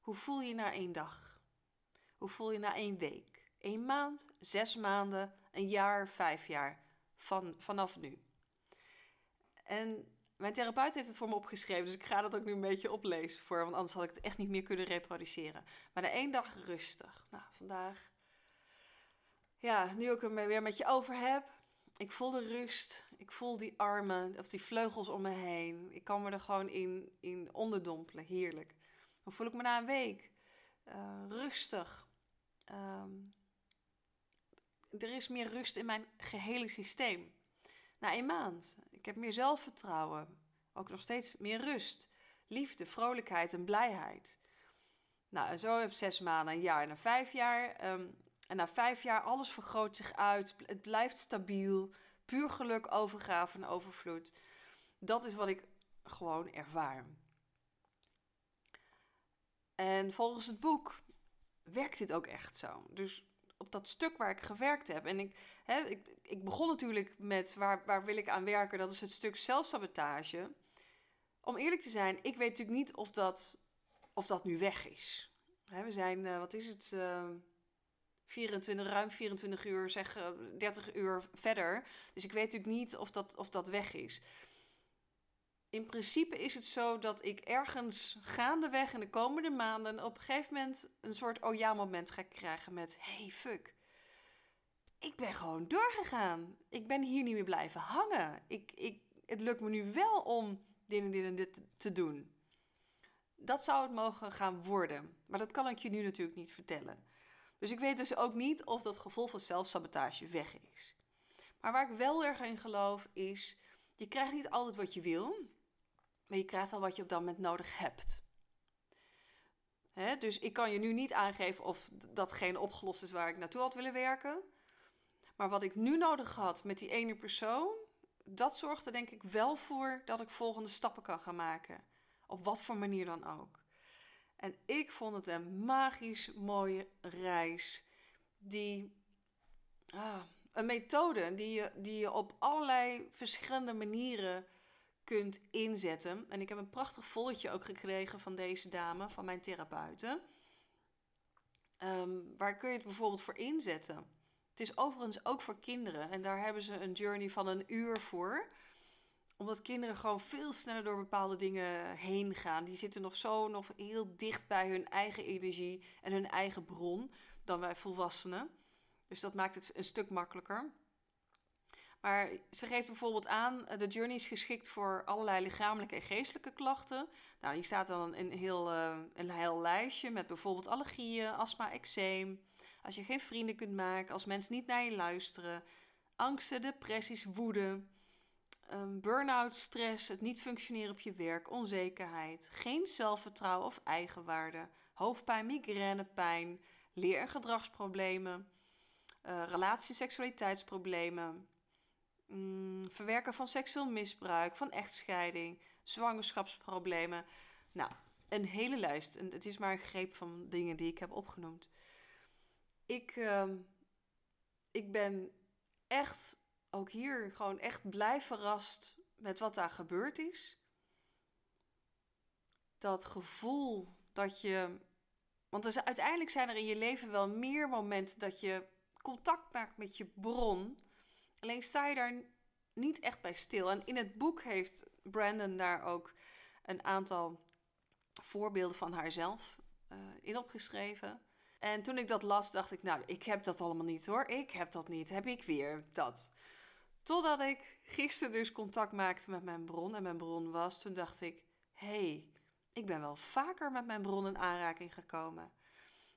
hoe 0.00 0.14
voel 0.14 0.40
je 0.40 0.54
na 0.54 0.72
één 0.72 0.92
dag? 0.92 1.33
Hoe 2.24 2.32
voel 2.32 2.52
je 2.52 2.58
na 2.58 2.74
één 2.74 2.98
week? 2.98 3.42
Eén 3.60 3.84
maand, 3.86 4.26
zes 4.38 4.76
maanden, 4.76 5.34
een 5.52 5.68
jaar, 5.68 6.08
vijf 6.08 6.46
jaar 6.46 6.84
van, 7.16 7.54
vanaf 7.58 7.96
nu. 8.00 8.22
En 9.64 10.12
mijn 10.36 10.52
therapeut 10.52 10.94
heeft 10.94 11.06
het 11.08 11.16
voor 11.16 11.28
me 11.28 11.34
opgeschreven, 11.34 11.84
dus 11.84 11.94
ik 11.94 12.04
ga 12.04 12.20
dat 12.20 12.36
ook 12.36 12.44
nu 12.44 12.52
een 12.52 12.60
beetje 12.60 12.92
oplezen 12.92 13.42
voor, 13.42 13.58
want 13.58 13.74
anders 13.74 13.92
had 13.92 14.02
ik 14.02 14.10
het 14.10 14.20
echt 14.20 14.38
niet 14.38 14.48
meer 14.48 14.62
kunnen 14.62 14.84
reproduceren. 14.84 15.64
Maar 15.92 16.02
na 16.02 16.10
één 16.10 16.30
dag 16.30 16.54
rustig. 16.66 17.26
Nou, 17.30 17.42
vandaag, 17.52 18.10
ja, 19.58 19.92
nu 19.92 20.10
ik 20.10 20.22
er 20.22 20.34
weer 20.34 20.62
met 20.62 20.76
je 20.76 20.86
over 20.86 21.14
heb, 21.16 21.50
ik 21.96 22.12
voel 22.12 22.30
de 22.30 22.46
rust, 22.46 23.10
ik 23.16 23.32
voel 23.32 23.58
die 23.58 23.74
armen 23.76 24.38
of 24.38 24.48
die 24.48 24.62
vleugels 24.62 25.08
om 25.08 25.22
me 25.22 25.30
heen. 25.30 25.88
Ik 25.92 26.04
kan 26.04 26.22
me 26.22 26.30
er 26.30 26.40
gewoon 26.40 26.68
in, 26.68 27.16
in 27.20 27.54
onderdompelen, 27.54 28.24
heerlijk. 28.24 28.74
Dan 29.22 29.32
voel 29.32 29.46
ik 29.46 29.54
me 29.54 29.62
na 29.62 29.78
een 29.78 29.86
week 29.86 30.32
uh, 30.88 31.24
rustig, 31.28 32.03
um, 32.72 33.34
er 34.98 35.14
is 35.14 35.28
meer 35.28 35.48
rust 35.48 35.76
in 35.76 35.86
mijn 35.86 36.06
gehele 36.16 36.68
systeem. 36.68 37.34
Na 37.98 38.14
een 38.14 38.26
maand, 38.26 38.76
ik 38.90 39.04
heb 39.04 39.16
meer 39.16 39.32
zelfvertrouwen, 39.32 40.38
ook 40.72 40.88
nog 40.88 41.00
steeds 41.00 41.36
meer 41.36 41.60
rust, 41.60 42.08
liefde, 42.46 42.86
vrolijkheid 42.86 43.52
en 43.52 43.64
blijheid. 43.64 44.38
Nou, 45.28 45.48
en 45.48 45.58
zo 45.58 45.78
heb 45.78 45.90
ik 45.90 45.96
zes 45.96 46.20
maanden, 46.20 46.54
een 46.54 46.60
jaar 46.60 46.82
en 46.82 46.88
na 46.88 46.96
vijf 46.96 47.32
jaar. 47.32 47.92
Um, 47.92 48.16
en 48.48 48.56
na 48.56 48.68
vijf 48.68 49.02
jaar, 49.02 49.20
alles 49.20 49.50
vergroot 49.50 49.96
zich 49.96 50.12
uit. 50.12 50.54
Het 50.66 50.82
blijft 50.82 51.18
stabiel. 51.18 51.94
Puur 52.24 52.50
geluk, 52.50 52.92
overgave 52.92 53.56
en 53.56 53.64
overvloed. 53.64 54.34
Dat 54.98 55.24
is 55.24 55.34
wat 55.34 55.48
ik 55.48 55.64
gewoon 56.04 56.52
ervaar. 56.52 57.04
En 59.74 60.12
volgens 60.12 60.46
het 60.46 60.60
boek 60.60 61.02
werkt 61.64 61.98
dit 61.98 62.12
ook 62.12 62.26
echt 62.26 62.56
zo. 62.56 62.86
Dus 62.90 63.24
op 63.56 63.72
dat 63.72 63.88
stuk 63.88 64.16
waar 64.16 64.30
ik 64.30 64.40
gewerkt 64.40 64.88
heb. 64.88 65.06
En 65.06 65.18
ik, 65.18 65.36
hè, 65.64 65.80
ik, 65.80 66.18
ik 66.22 66.44
begon 66.44 66.68
natuurlijk 66.68 67.14
met 67.18 67.54
waar, 67.54 67.82
waar 67.86 68.04
wil 68.04 68.16
ik 68.16 68.28
aan 68.28 68.44
werken? 68.44 68.78
Dat 68.78 68.90
is 68.90 69.00
het 69.00 69.10
stuk 69.10 69.36
zelfsabotage. 69.36 70.50
Om 71.40 71.56
eerlijk 71.56 71.82
te 71.82 71.90
zijn, 71.90 72.16
ik 72.22 72.36
weet 72.36 72.50
natuurlijk 72.50 72.76
niet 72.76 72.94
of 72.94 73.10
dat, 73.10 73.58
of 74.12 74.26
dat 74.26 74.44
nu 74.44 74.58
weg 74.58 74.88
is. 74.88 75.30
Hè, 75.64 75.84
we 75.84 75.90
zijn, 75.90 76.24
uh, 76.24 76.38
wat 76.38 76.54
is 76.54 76.66
het? 76.66 76.90
Uh, 76.94 77.30
24, 78.26 78.86
ruim 78.88 79.10
24 79.10 79.64
uur, 79.64 79.90
zeg 79.90 80.18
30 80.58 80.94
uur 80.94 81.22
verder. 81.32 81.86
Dus 82.14 82.24
ik 82.24 82.32
weet 82.32 82.44
natuurlijk 82.44 82.78
niet 82.78 82.96
of 82.96 83.10
dat, 83.10 83.34
of 83.36 83.48
dat 83.48 83.68
weg 83.68 83.92
is. 83.92 84.20
In 85.74 85.86
principe 85.86 86.38
is 86.38 86.54
het 86.54 86.64
zo 86.64 86.98
dat 86.98 87.24
ik 87.24 87.40
ergens 87.40 88.18
gaandeweg 88.20 88.94
in 88.94 89.00
de 89.00 89.10
komende 89.10 89.50
maanden 89.50 90.04
op 90.04 90.16
een 90.16 90.22
gegeven 90.22 90.54
moment 90.54 90.88
een 91.00 91.14
soort 91.14 91.42
oh 91.42 91.54
ja 91.54 91.74
moment 91.74 92.10
ga 92.10 92.22
krijgen 92.22 92.74
met 92.74 92.96
hey 93.00 93.30
fuck. 93.30 93.74
Ik 94.98 95.16
ben 95.16 95.34
gewoon 95.34 95.68
doorgegaan. 95.68 96.56
Ik 96.68 96.86
ben 96.86 97.02
hier 97.02 97.22
niet 97.22 97.34
meer 97.34 97.44
blijven 97.44 97.80
hangen. 97.80 98.42
Ik, 98.46 98.72
ik, 98.72 99.02
het 99.26 99.40
lukt 99.40 99.60
me 99.60 99.70
nu 99.70 99.92
wel 99.92 100.20
om 100.20 100.64
dit 100.86 101.02
en 101.02 101.10
dit 101.10 101.24
en 101.24 101.34
dit 101.34 101.56
te 101.76 101.92
doen. 101.92 102.34
Dat 103.36 103.64
zou 103.64 103.82
het 103.82 103.92
mogen 103.92 104.32
gaan 104.32 104.62
worden. 104.62 105.16
Maar 105.26 105.38
dat 105.38 105.50
kan 105.50 105.68
ik 105.68 105.78
je 105.78 105.90
nu 105.90 106.02
natuurlijk 106.02 106.36
niet 106.36 106.52
vertellen. 106.52 107.04
Dus 107.58 107.70
ik 107.70 107.78
weet 107.78 107.96
dus 107.96 108.16
ook 108.16 108.34
niet 108.34 108.64
of 108.64 108.82
dat 108.82 108.98
gevoel 108.98 109.26
van 109.26 109.40
zelfsabotage 109.40 110.26
weg 110.26 110.56
is. 110.72 110.94
Maar 111.60 111.72
waar 111.72 111.90
ik 111.90 111.98
wel 111.98 112.24
erg 112.24 112.40
in 112.40 112.58
geloof 112.58 113.08
is, 113.12 113.58
je 113.94 114.08
krijgt 114.08 114.32
niet 114.32 114.50
altijd 114.50 114.76
wat 114.76 114.94
je 114.94 115.00
wil, 115.00 115.52
maar 116.26 116.38
je 116.38 116.44
krijgt 116.44 116.72
al 116.72 116.80
wat 116.80 116.96
je 116.96 117.02
op 117.02 117.08
dat 117.08 117.18
moment 117.18 117.38
nodig 117.38 117.78
hebt. 117.78 118.22
dus 120.18 120.38
ik 120.38 120.52
kan 120.52 120.70
je 120.70 120.78
nu 120.78 120.92
niet 120.92 121.12
aangeven 121.12 121.64
of 121.64 121.90
datgene 122.12 122.60
opgelost 122.60 123.02
is 123.02 123.10
waar 123.10 123.28
ik 123.28 123.36
naartoe 123.36 123.60
had 123.60 123.74
willen 123.74 123.92
werken. 123.92 124.42
Maar 125.36 125.48
wat 125.48 125.62
ik 125.62 125.74
nu 125.74 125.96
nodig 125.96 126.34
had 126.34 126.64
met 126.64 126.78
die 126.78 126.90
ene 126.90 127.14
persoon, 127.14 127.74
dat 128.24 128.58
zorgt 128.58 128.86
er 128.86 128.92
denk 128.92 129.10
ik 129.10 129.22
wel 129.22 129.56
voor 129.56 130.02
dat 130.04 130.20
ik 130.20 130.30
volgende 130.30 130.68
stappen 130.68 131.02
kan 131.02 131.20
gaan 131.20 131.36
maken. 131.36 131.84
Op 132.26 132.44
wat 132.44 132.62
voor 132.62 132.76
manier 132.76 133.04
dan 133.04 133.24
ook. 133.24 133.62
En 134.36 134.54
ik 134.64 134.92
vond 134.92 135.16
het 135.16 135.26
een 135.26 135.64
magisch 135.64 136.32
mooie 136.34 136.88
reis. 137.00 137.84
Die, 138.38 138.96
ah, 139.94 140.22
een 140.52 140.66
methode 140.66 141.34
die 141.34 141.54
je, 141.54 141.72
die 141.76 141.98
je 141.98 142.12
op 142.12 142.36
allerlei 142.38 143.08
verschillende 143.12 143.74
manieren 143.74 144.46
kunt 145.04 145.40
inzetten. 145.50 146.26
En 146.28 146.40
ik 146.40 146.48
heb 146.48 146.58
een 146.58 146.70
prachtig 146.70 147.04
volletje 147.04 147.50
ook 147.50 147.64
gekregen 147.64 148.20
van 148.20 148.36
deze 148.36 148.68
dame, 148.68 149.08
van 149.08 149.24
mijn 149.24 149.40
therapeuten. 149.40 150.20
Um, 151.78 152.34
waar 152.38 152.56
kun 152.56 152.68
je 152.68 152.74
het 152.74 152.84
bijvoorbeeld 152.84 153.22
voor 153.22 153.36
inzetten? 153.36 153.96
Het 154.50 154.60
is 154.60 154.76
overigens 154.76 155.24
ook 155.24 155.40
voor 155.40 155.58
kinderen. 155.60 156.10
En 156.10 156.22
daar 156.22 156.44
hebben 156.44 156.62
ze 156.62 156.80
een 156.80 156.92
journey 156.92 157.30
van 157.30 157.46
een 157.46 157.64
uur 157.66 158.00
voor 158.00 158.46
omdat 159.36 159.62
kinderen 159.62 159.96
gewoon 159.96 160.20
veel 160.20 160.52
sneller 160.52 160.84
door 160.84 160.96
bepaalde 160.96 161.36
dingen 161.36 161.96
heen 161.96 162.34
gaan. 162.34 162.64
Die 162.64 162.76
zitten 162.76 163.02
nog 163.02 163.16
zo 163.16 163.48
nog 163.48 163.66
heel 163.76 164.16
dicht 164.16 164.48
bij 164.48 164.68
hun 164.68 164.88
eigen 164.88 165.24
energie 165.24 165.84
en 166.02 166.12
hun 166.12 166.28
eigen 166.28 166.64
bron 166.64 167.12
dan 167.44 167.60
wij 167.60 167.76
volwassenen. 167.76 168.50
Dus 169.08 169.20
dat 169.20 169.34
maakt 169.34 169.54
het 169.54 169.70
een 169.74 169.84
stuk 169.84 170.10
makkelijker. 170.10 170.70
Maar 172.04 172.30
ze 172.50 172.66
geeft 172.66 172.86
bijvoorbeeld 172.86 173.26
aan, 173.26 173.66
eh, 173.66 173.78
de 173.78 173.86
journey 173.86 174.16
is 174.16 174.26
geschikt 174.26 174.68
voor 174.68 175.02
allerlei 175.04 175.42
lichamelijke 175.42 175.94
en 175.94 176.02
geestelijke 176.02 176.52
klachten. 176.52 177.08
Nou, 177.40 177.54
hier 177.54 177.64
staat 177.64 177.88
dan 177.88 178.14
een 178.14 178.32
heel, 178.32 178.72
uh, 178.72 178.98
een 179.14 179.30
heel 179.30 179.60
lijstje 179.60 180.10
met 180.10 180.26
bijvoorbeeld 180.26 180.66
allergieën, 180.66 181.32
astma, 181.32 181.72
eczeem. 181.72 182.44
Als 182.82 182.94
je 182.94 183.04
geen 183.04 183.20
vrienden 183.20 183.56
kunt 183.56 183.72
maken, 183.72 184.12
als 184.12 184.24
mensen 184.24 184.54
niet 184.54 184.66
naar 184.66 184.84
je 184.84 184.96
luisteren. 184.96 185.62
Angsten, 186.16 186.62
depressies, 186.62 187.24
woede 187.24 187.82
um, 188.72 189.00
burn-out, 189.00 189.56
stress, 189.56 190.08
het 190.08 190.20
niet 190.20 190.40
functioneren 190.40 190.90
op 190.90 191.00
je 191.00 191.12
werk, 191.12 191.50
onzekerheid, 191.50 192.48
geen 192.52 192.86
zelfvertrouwen 192.86 193.66
of 193.66 193.80
eigenwaarde, 193.84 194.68
hoofdpijn, 194.92 195.46
migrainepijn, 195.46 196.60
leer- 196.92 197.20
en 197.20 197.28
gedragsproblemen, 197.28 198.48
uh, 199.26 199.42
relatie- 199.48 199.94
seksualiteitsproblemen, 199.94 201.48
mm, 202.34 202.90
verwerken 202.90 203.34
van 203.34 203.48
seksueel 203.48 203.90
misbruik, 203.90 204.56
van 204.56 204.70
echtscheiding, 204.70 205.62
zwangerschapsproblemen. 205.82 207.24
Nou, 207.72 207.92
een 208.28 208.44
hele 208.44 208.76
lijst. 208.76 209.14
Het 209.14 209.46
is 209.46 209.58
maar 209.58 209.72
een 209.72 209.78
greep 209.78 210.14
van 210.14 210.48
dingen 210.48 210.76
die 210.76 210.90
ik 210.90 210.98
heb 210.98 211.12
opgenoemd. 211.12 211.70
Ik, 212.86 213.16
uh, 213.16 213.50
ik 214.70 214.92
ben 214.92 215.32
echt 215.86 216.38
ook 216.70 216.90
hier 216.90 217.30
gewoon 217.34 217.58
echt 217.58 217.90
blij 217.90 218.20
verrast 218.20 218.96
met 219.16 219.38
wat 219.38 219.54
daar 219.54 219.70
gebeurd 219.70 220.18
is. 220.18 220.58
Dat 222.78 223.04
gevoel 223.04 223.88
dat 224.12 224.40
je. 224.40 224.78
Want 225.48 225.84
uiteindelijk 225.84 226.30
zijn 226.30 226.48
er 226.48 226.56
in 226.56 226.66
je 226.66 226.76
leven 226.76 227.10
wel 227.10 227.28
meer 227.28 227.68
momenten 227.68 228.18
dat 228.18 228.40
je 228.40 228.66
contact 229.02 229.52
maakt 229.52 229.76
met 229.76 229.96
je 229.96 230.04
bron. 230.04 230.78
Alleen 231.44 231.62
sta 231.62 231.86
je 231.86 231.94
daar 231.94 232.22
niet 232.72 233.00
echt 233.00 233.20
bij 233.20 233.32
stil. 233.32 233.70
En 233.70 233.86
in 233.86 233.96
het 233.96 234.18
boek 234.18 234.42
heeft 234.42 234.84
Brandon 235.02 235.56
daar 235.56 235.82
ook 235.82 236.12
een 236.64 236.84
aantal 236.84 237.40
voorbeelden 238.22 238.76
van 238.76 238.92
haarzelf 238.92 239.58
uh, 239.92 239.98
in 240.20 240.36
opgeschreven. 240.36 241.20
En 241.58 241.82
toen 241.82 241.98
ik 241.98 242.08
dat 242.08 242.22
las, 242.22 242.50
dacht 242.50 242.72
ik, 242.72 242.82
nou, 242.82 243.02
ik 243.06 243.22
heb 243.22 243.44
dat 243.44 243.60
allemaal 243.60 243.84
niet 243.84 244.06
hoor. 244.06 244.26
Ik 244.26 244.50
heb 244.50 244.72
dat 244.72 244.88
niet. 244.88 245.08
Heb 245.08 245.26
ik 245.26 245.44
weer 245.44 245.84
dat. 245.92 246.30
Totdat 247.02 247.40
ik 247.40 247.78
gisteren 247.82 248.32
dus 248.32 248.52
contact 248.52 248.92
maakte 248.92 249.30
met 249.30 249.42
mijn 249.42 249.64
bron 249.64 249.94
en 249.94 250.02
mijn 250.02 250.16
bron 250.16 250.50
was, 250.50 250.82
toen 250.82 250.94
dacht 250.94 251.20
ik: 251.20 251.42
hey, 251.72 252.28
ik 252.72 252.86
ben 252.86 253.00
wel 253.00 253.16
vaker 253.16 253.72
met 253.72 253.86
mijn 253.86 254.02
bron 254.02 254.26
in 254.26 254.38
aanraking 254.38 254.94
gekomen. 254.94 255.52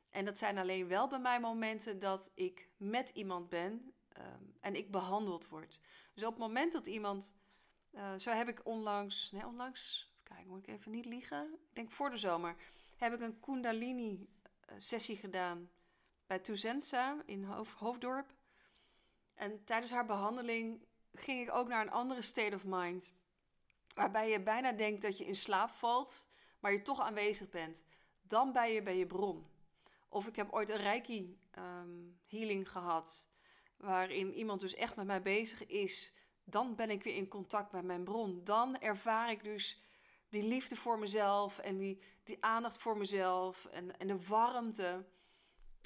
En 0.10 0.26
dat 0.26 0.38
zijn 0.38 0.58
alleen 0.58 0.88
wel 0.88 1.08
bij 1.08 1.20
mij 1.20 1.40
momenten 1.40 2.00
dat 2.00 2.32
ik 2.36 2.70
met 2.78 3.10
iemand 3.10 3.50
ben 3.50 3.94
ehm, 4.18 4.44
en 4.60 4.76
ik 4.76 4.92
behandeld 4.92 5.48
word. 5.48 5.82
Dus 6.14 6.24
op 6.24 6.30
het 6.30 6.40
moment 6.40 6.74
dat 6.74 6.88
iemand, 6.88 7.34
uh, 7.92 8.16
zo 8.16 8.32
heb 8.32 8.48
ik 8.48 8.66
onlangs, 8.66 9.32
nee 9.32 9.46
onlangs, 9.46 10.14
kijk 10.24 10.46
moet 10.46 10.68
ik 10.68 10.68
even 10.68 10.92
niet 10.92 11.06
liegen, 11.06 11.54
ik 11.54 11.76
denk 11.76 11.92
voor 11.92 12.10
de 12.10 12.18
zomer, 12.18 12.56
heb 12.96 13.14
ik 13.14 13.22
een 13.22 13.40
Kundalini 13.40 14.30
eh, 14.66 15.18
gedaan 15.18 15.70
bij 16.28 16.40
Tuzensa 16.40 17.22
in 17.26 17.44
Hoofddorp. 17.78 18.34
En 19.34 19.64
tijdens 19.64 19.92
haar 19.92 20.06
behandeling 20.06 20.86
ging 21.14 21.42
ik 21.42 21.54
ook 21.54 21.68
naar 21.68 21.82
een 21.82 21.92
andere 21.92 22.22
state 22.22 22.56
of 22.56 22.66
mind. 22.66 23.14
Waarbij 23.94 24.30
je 24.30 24.44
bijna 24.44 24.72
denkt 24.72 25.02
dat 25.02 25.18
je 25.18 25.26
in 25.26 25.36
slaap 25.36 25.70
valt, 25.70 26.28
maar 26.60 26.72
je 26.72 26.82
toch 26.82 27.00
aanwezig 27.00 27.50
bent. 27.50 27.86
Dan 28.22 28.52
ben 28.52 28.72
je 28.72 28.82
bij 28.82 28.98
je 28.98 29.06
bron. 29.06 29.48
Of 30.10 30.28
ik 30.28 30.36
heb 30.36 30.52
ooit 30.52 30.70
een 30.70 30.78
reiki 30.78 31.40
um, 31.58 32.20
healing 32.26 32.70
gehad, 32.70 33.30
waarin 33.78 34.34
iemand 34.34 34.60
dus 34.60 34.76
echt 34.76 34.96
met 34.96 35.06
mij 35.06 35.22
bezig 35.22 35.66
is. 35.66 36.14
Dan 36.44 36.76
ben 36.76 36.90
ik 36.90 37.04
weer 37.04 37.16
in 37.16 37.28
contact 37.28 37.72
met 37.72 37.84
mijn 37.84 38.04
bron. 38.04 38.44
Dan 38.44 38.80
ervaar 38.80 39.32
ik 39.32 39.44
dus 39.44 39.82
die 40.30 40.44
liefde 40.44 40.76
voor 40.76 41.00
mezelf 41.00 41.60
en 41.60 41.78
die, 41.78 42.02
die 42.24 42.38
aandacht 42.44 42.78
voor 42.78 42.98
mezelf 42.98 43.66
en, 43.66 44.00
en 44.00 44.08
de 44.08 44.28
warmte. 44.28 45.06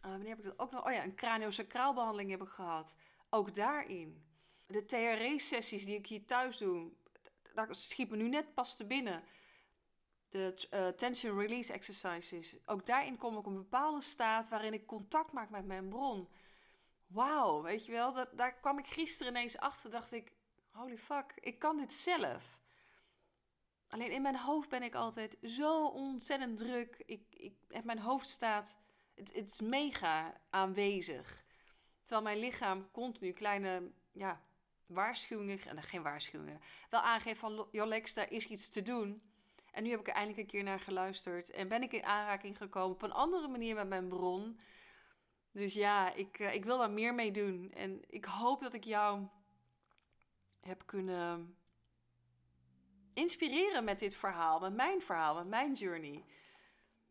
Uh, 0.06 0.12
wanneer 0.12 0.30
heb 0.30 0.38
ik 0.38 0.44
dat 0.44 0.60
ook 0.60 0.72
nog? 0.72 0.86
Oh 0.86 0.92
ja, 0.92 1.04
een 1.04 1.16
craniosacraalbehandeling 1.16 2.30
heb 2.30 2.42
ik 2.42 2.48
gehad. 2.48 2.96
Ook 3.30 3.54
daarin. 3.54 4.24
De 4.68 4.86
TRE-sessies 4.86 5.86
die 5.86 5.98
ik 5.98 6.08
hier 6.08 6.26
thuis 6.26 6.58
doe, 6.58 6.92
daar 7.54 7.76
schiet 7.76 8.10
me 8.10 8.18
nu 8.18 8.30
net 8.30 8.54
pas 8.54 8.76
te 8.76 8.86
binnen. 8.86 9.24
De 10.30 10.68
uh, 10.74 10.88
tension 10.88 11.40
release 11.40 11.74
exercises. 11.74 12.58
Ook 12.66 12.86
daarin 12.86 13.18
kom 13.18 13.32
ik 13.32 13.38
op 13.38 13.46
een 13.46 13.54
bepaalde 13.54 14.02
staat 14.02 14.50
waarin 14.50 14.74
ik 14.74 14.88
contact 14.88 15.32
maak 15.32 15.50
met 15.50 15.66
mijn 15.66 15.90
bron. 15.90 16.28
Wauw, 17.12 17.62
weet 17.62 17.86
je 17.86 17.92
wel, 17.92 18.14
dat, 18.14 18.30
daar 18.38 18.54
kwam 18.54 18.78
ik 18.80 18.88
gisteren 18.88 19.32
ineens 19.32 19.58
achter. 19.58 19.90
Dacht 19.90 20.12
ik, 20.12 20.32
holy 20.72 20.98
fuck, 20.98 21.34
ik 21.36 21.60
kan 21.60 21.78
dit 21.78 21.94
zelf. 21.94 22.60
Alleen 23.88 24.12
in 24.12 24.22
mijn 24.22 24.38
hoofd 24.38 24.70
ben 24.70 24.84
ik 24.84 24.96
altijd 24.96 25.38
zo 25.44 25.86
ontzettend 25.86 26.58
druk. 26.58 27.04
Ik, 27.06 27.24
ik, 27.30 27.84
mijn 27.84 28.00
hoofd 28.00 28.30
staat, 28.30 28.80
het, 29.16 29.34
het 29.34 29.48
is 29.48 29.60
mega 29.60 30.42
aanwezig. 30.50 31.44
Terwijl 32.04 32.22
mijn 32.22 32.40
lichaam 32.40 32.92
continu 32.92 33.32
kleine 33.32 33.92
ja, 34.12 34.42
waarschuwingen, 34.86 35.60
en 35.66 35.84
geen 35.84 36.04
waarschuwingen, 36.04 36.62
wel 36.90 37.02
aangeeft 37.02 37.40
van 37.40 37.68
Jolex, 37.72 38.14
daar 38.14 38.32
is 38.32 38.48
iets 38.48 38.70
te 38.70 38.82
doen. 38.82 39.22
En 39.72 39.84
nu 39.84 39.90
heb 39.90 40.00
ik 40.00 40.08
er 40.08 40.14
eindelijk 40.14 40.42
een 40.42 40.54
keer 40.54 40.64
naar 40.64 40.80
geluisterd 40.80 41.52
en 41.52 41.68
ben 41.68 41.82
ik 41.82 41.92
in 41.92 42.04
aanraking 42.04 42.58
gekomen 42.58 42.96
op 42.96 43.02
een 43.02 43.12
andere 43.12 43.48
manier 43.48 43.76
met 43.76 43.88
mijn 43.88 44.08
bron. 44.08 44.60
Dus 45.52 45.74
ja, 45.74 46.14
ik, 46.14 46.40
uh, 46.40 46.54
ik 46.54 46.66
wil 46.66 46.78
daar 46.78 46.92
meer 46.92 47.16
mee 47.16 47.32
doen. 47.32 47.72
En 47.74 48.02
ik 48.08 48.26
hoop 48.26 48.62
dat 48.62 48.74
ik 48.74 48.84
jou 48.84 49.28
heb 50.60 50.86
kunnen 50.86 51.56
inspireren 53.14 53.84
met 53.84 54.00
dit 54.00 54.16
verhaal, 54.16 54.60
met 54.60 54.74
mijn 54.74 55.02
verhaal, 55.02 55.36
met 55.36 55.48
mijn 55.48 55.74
journey. 55.74 56.26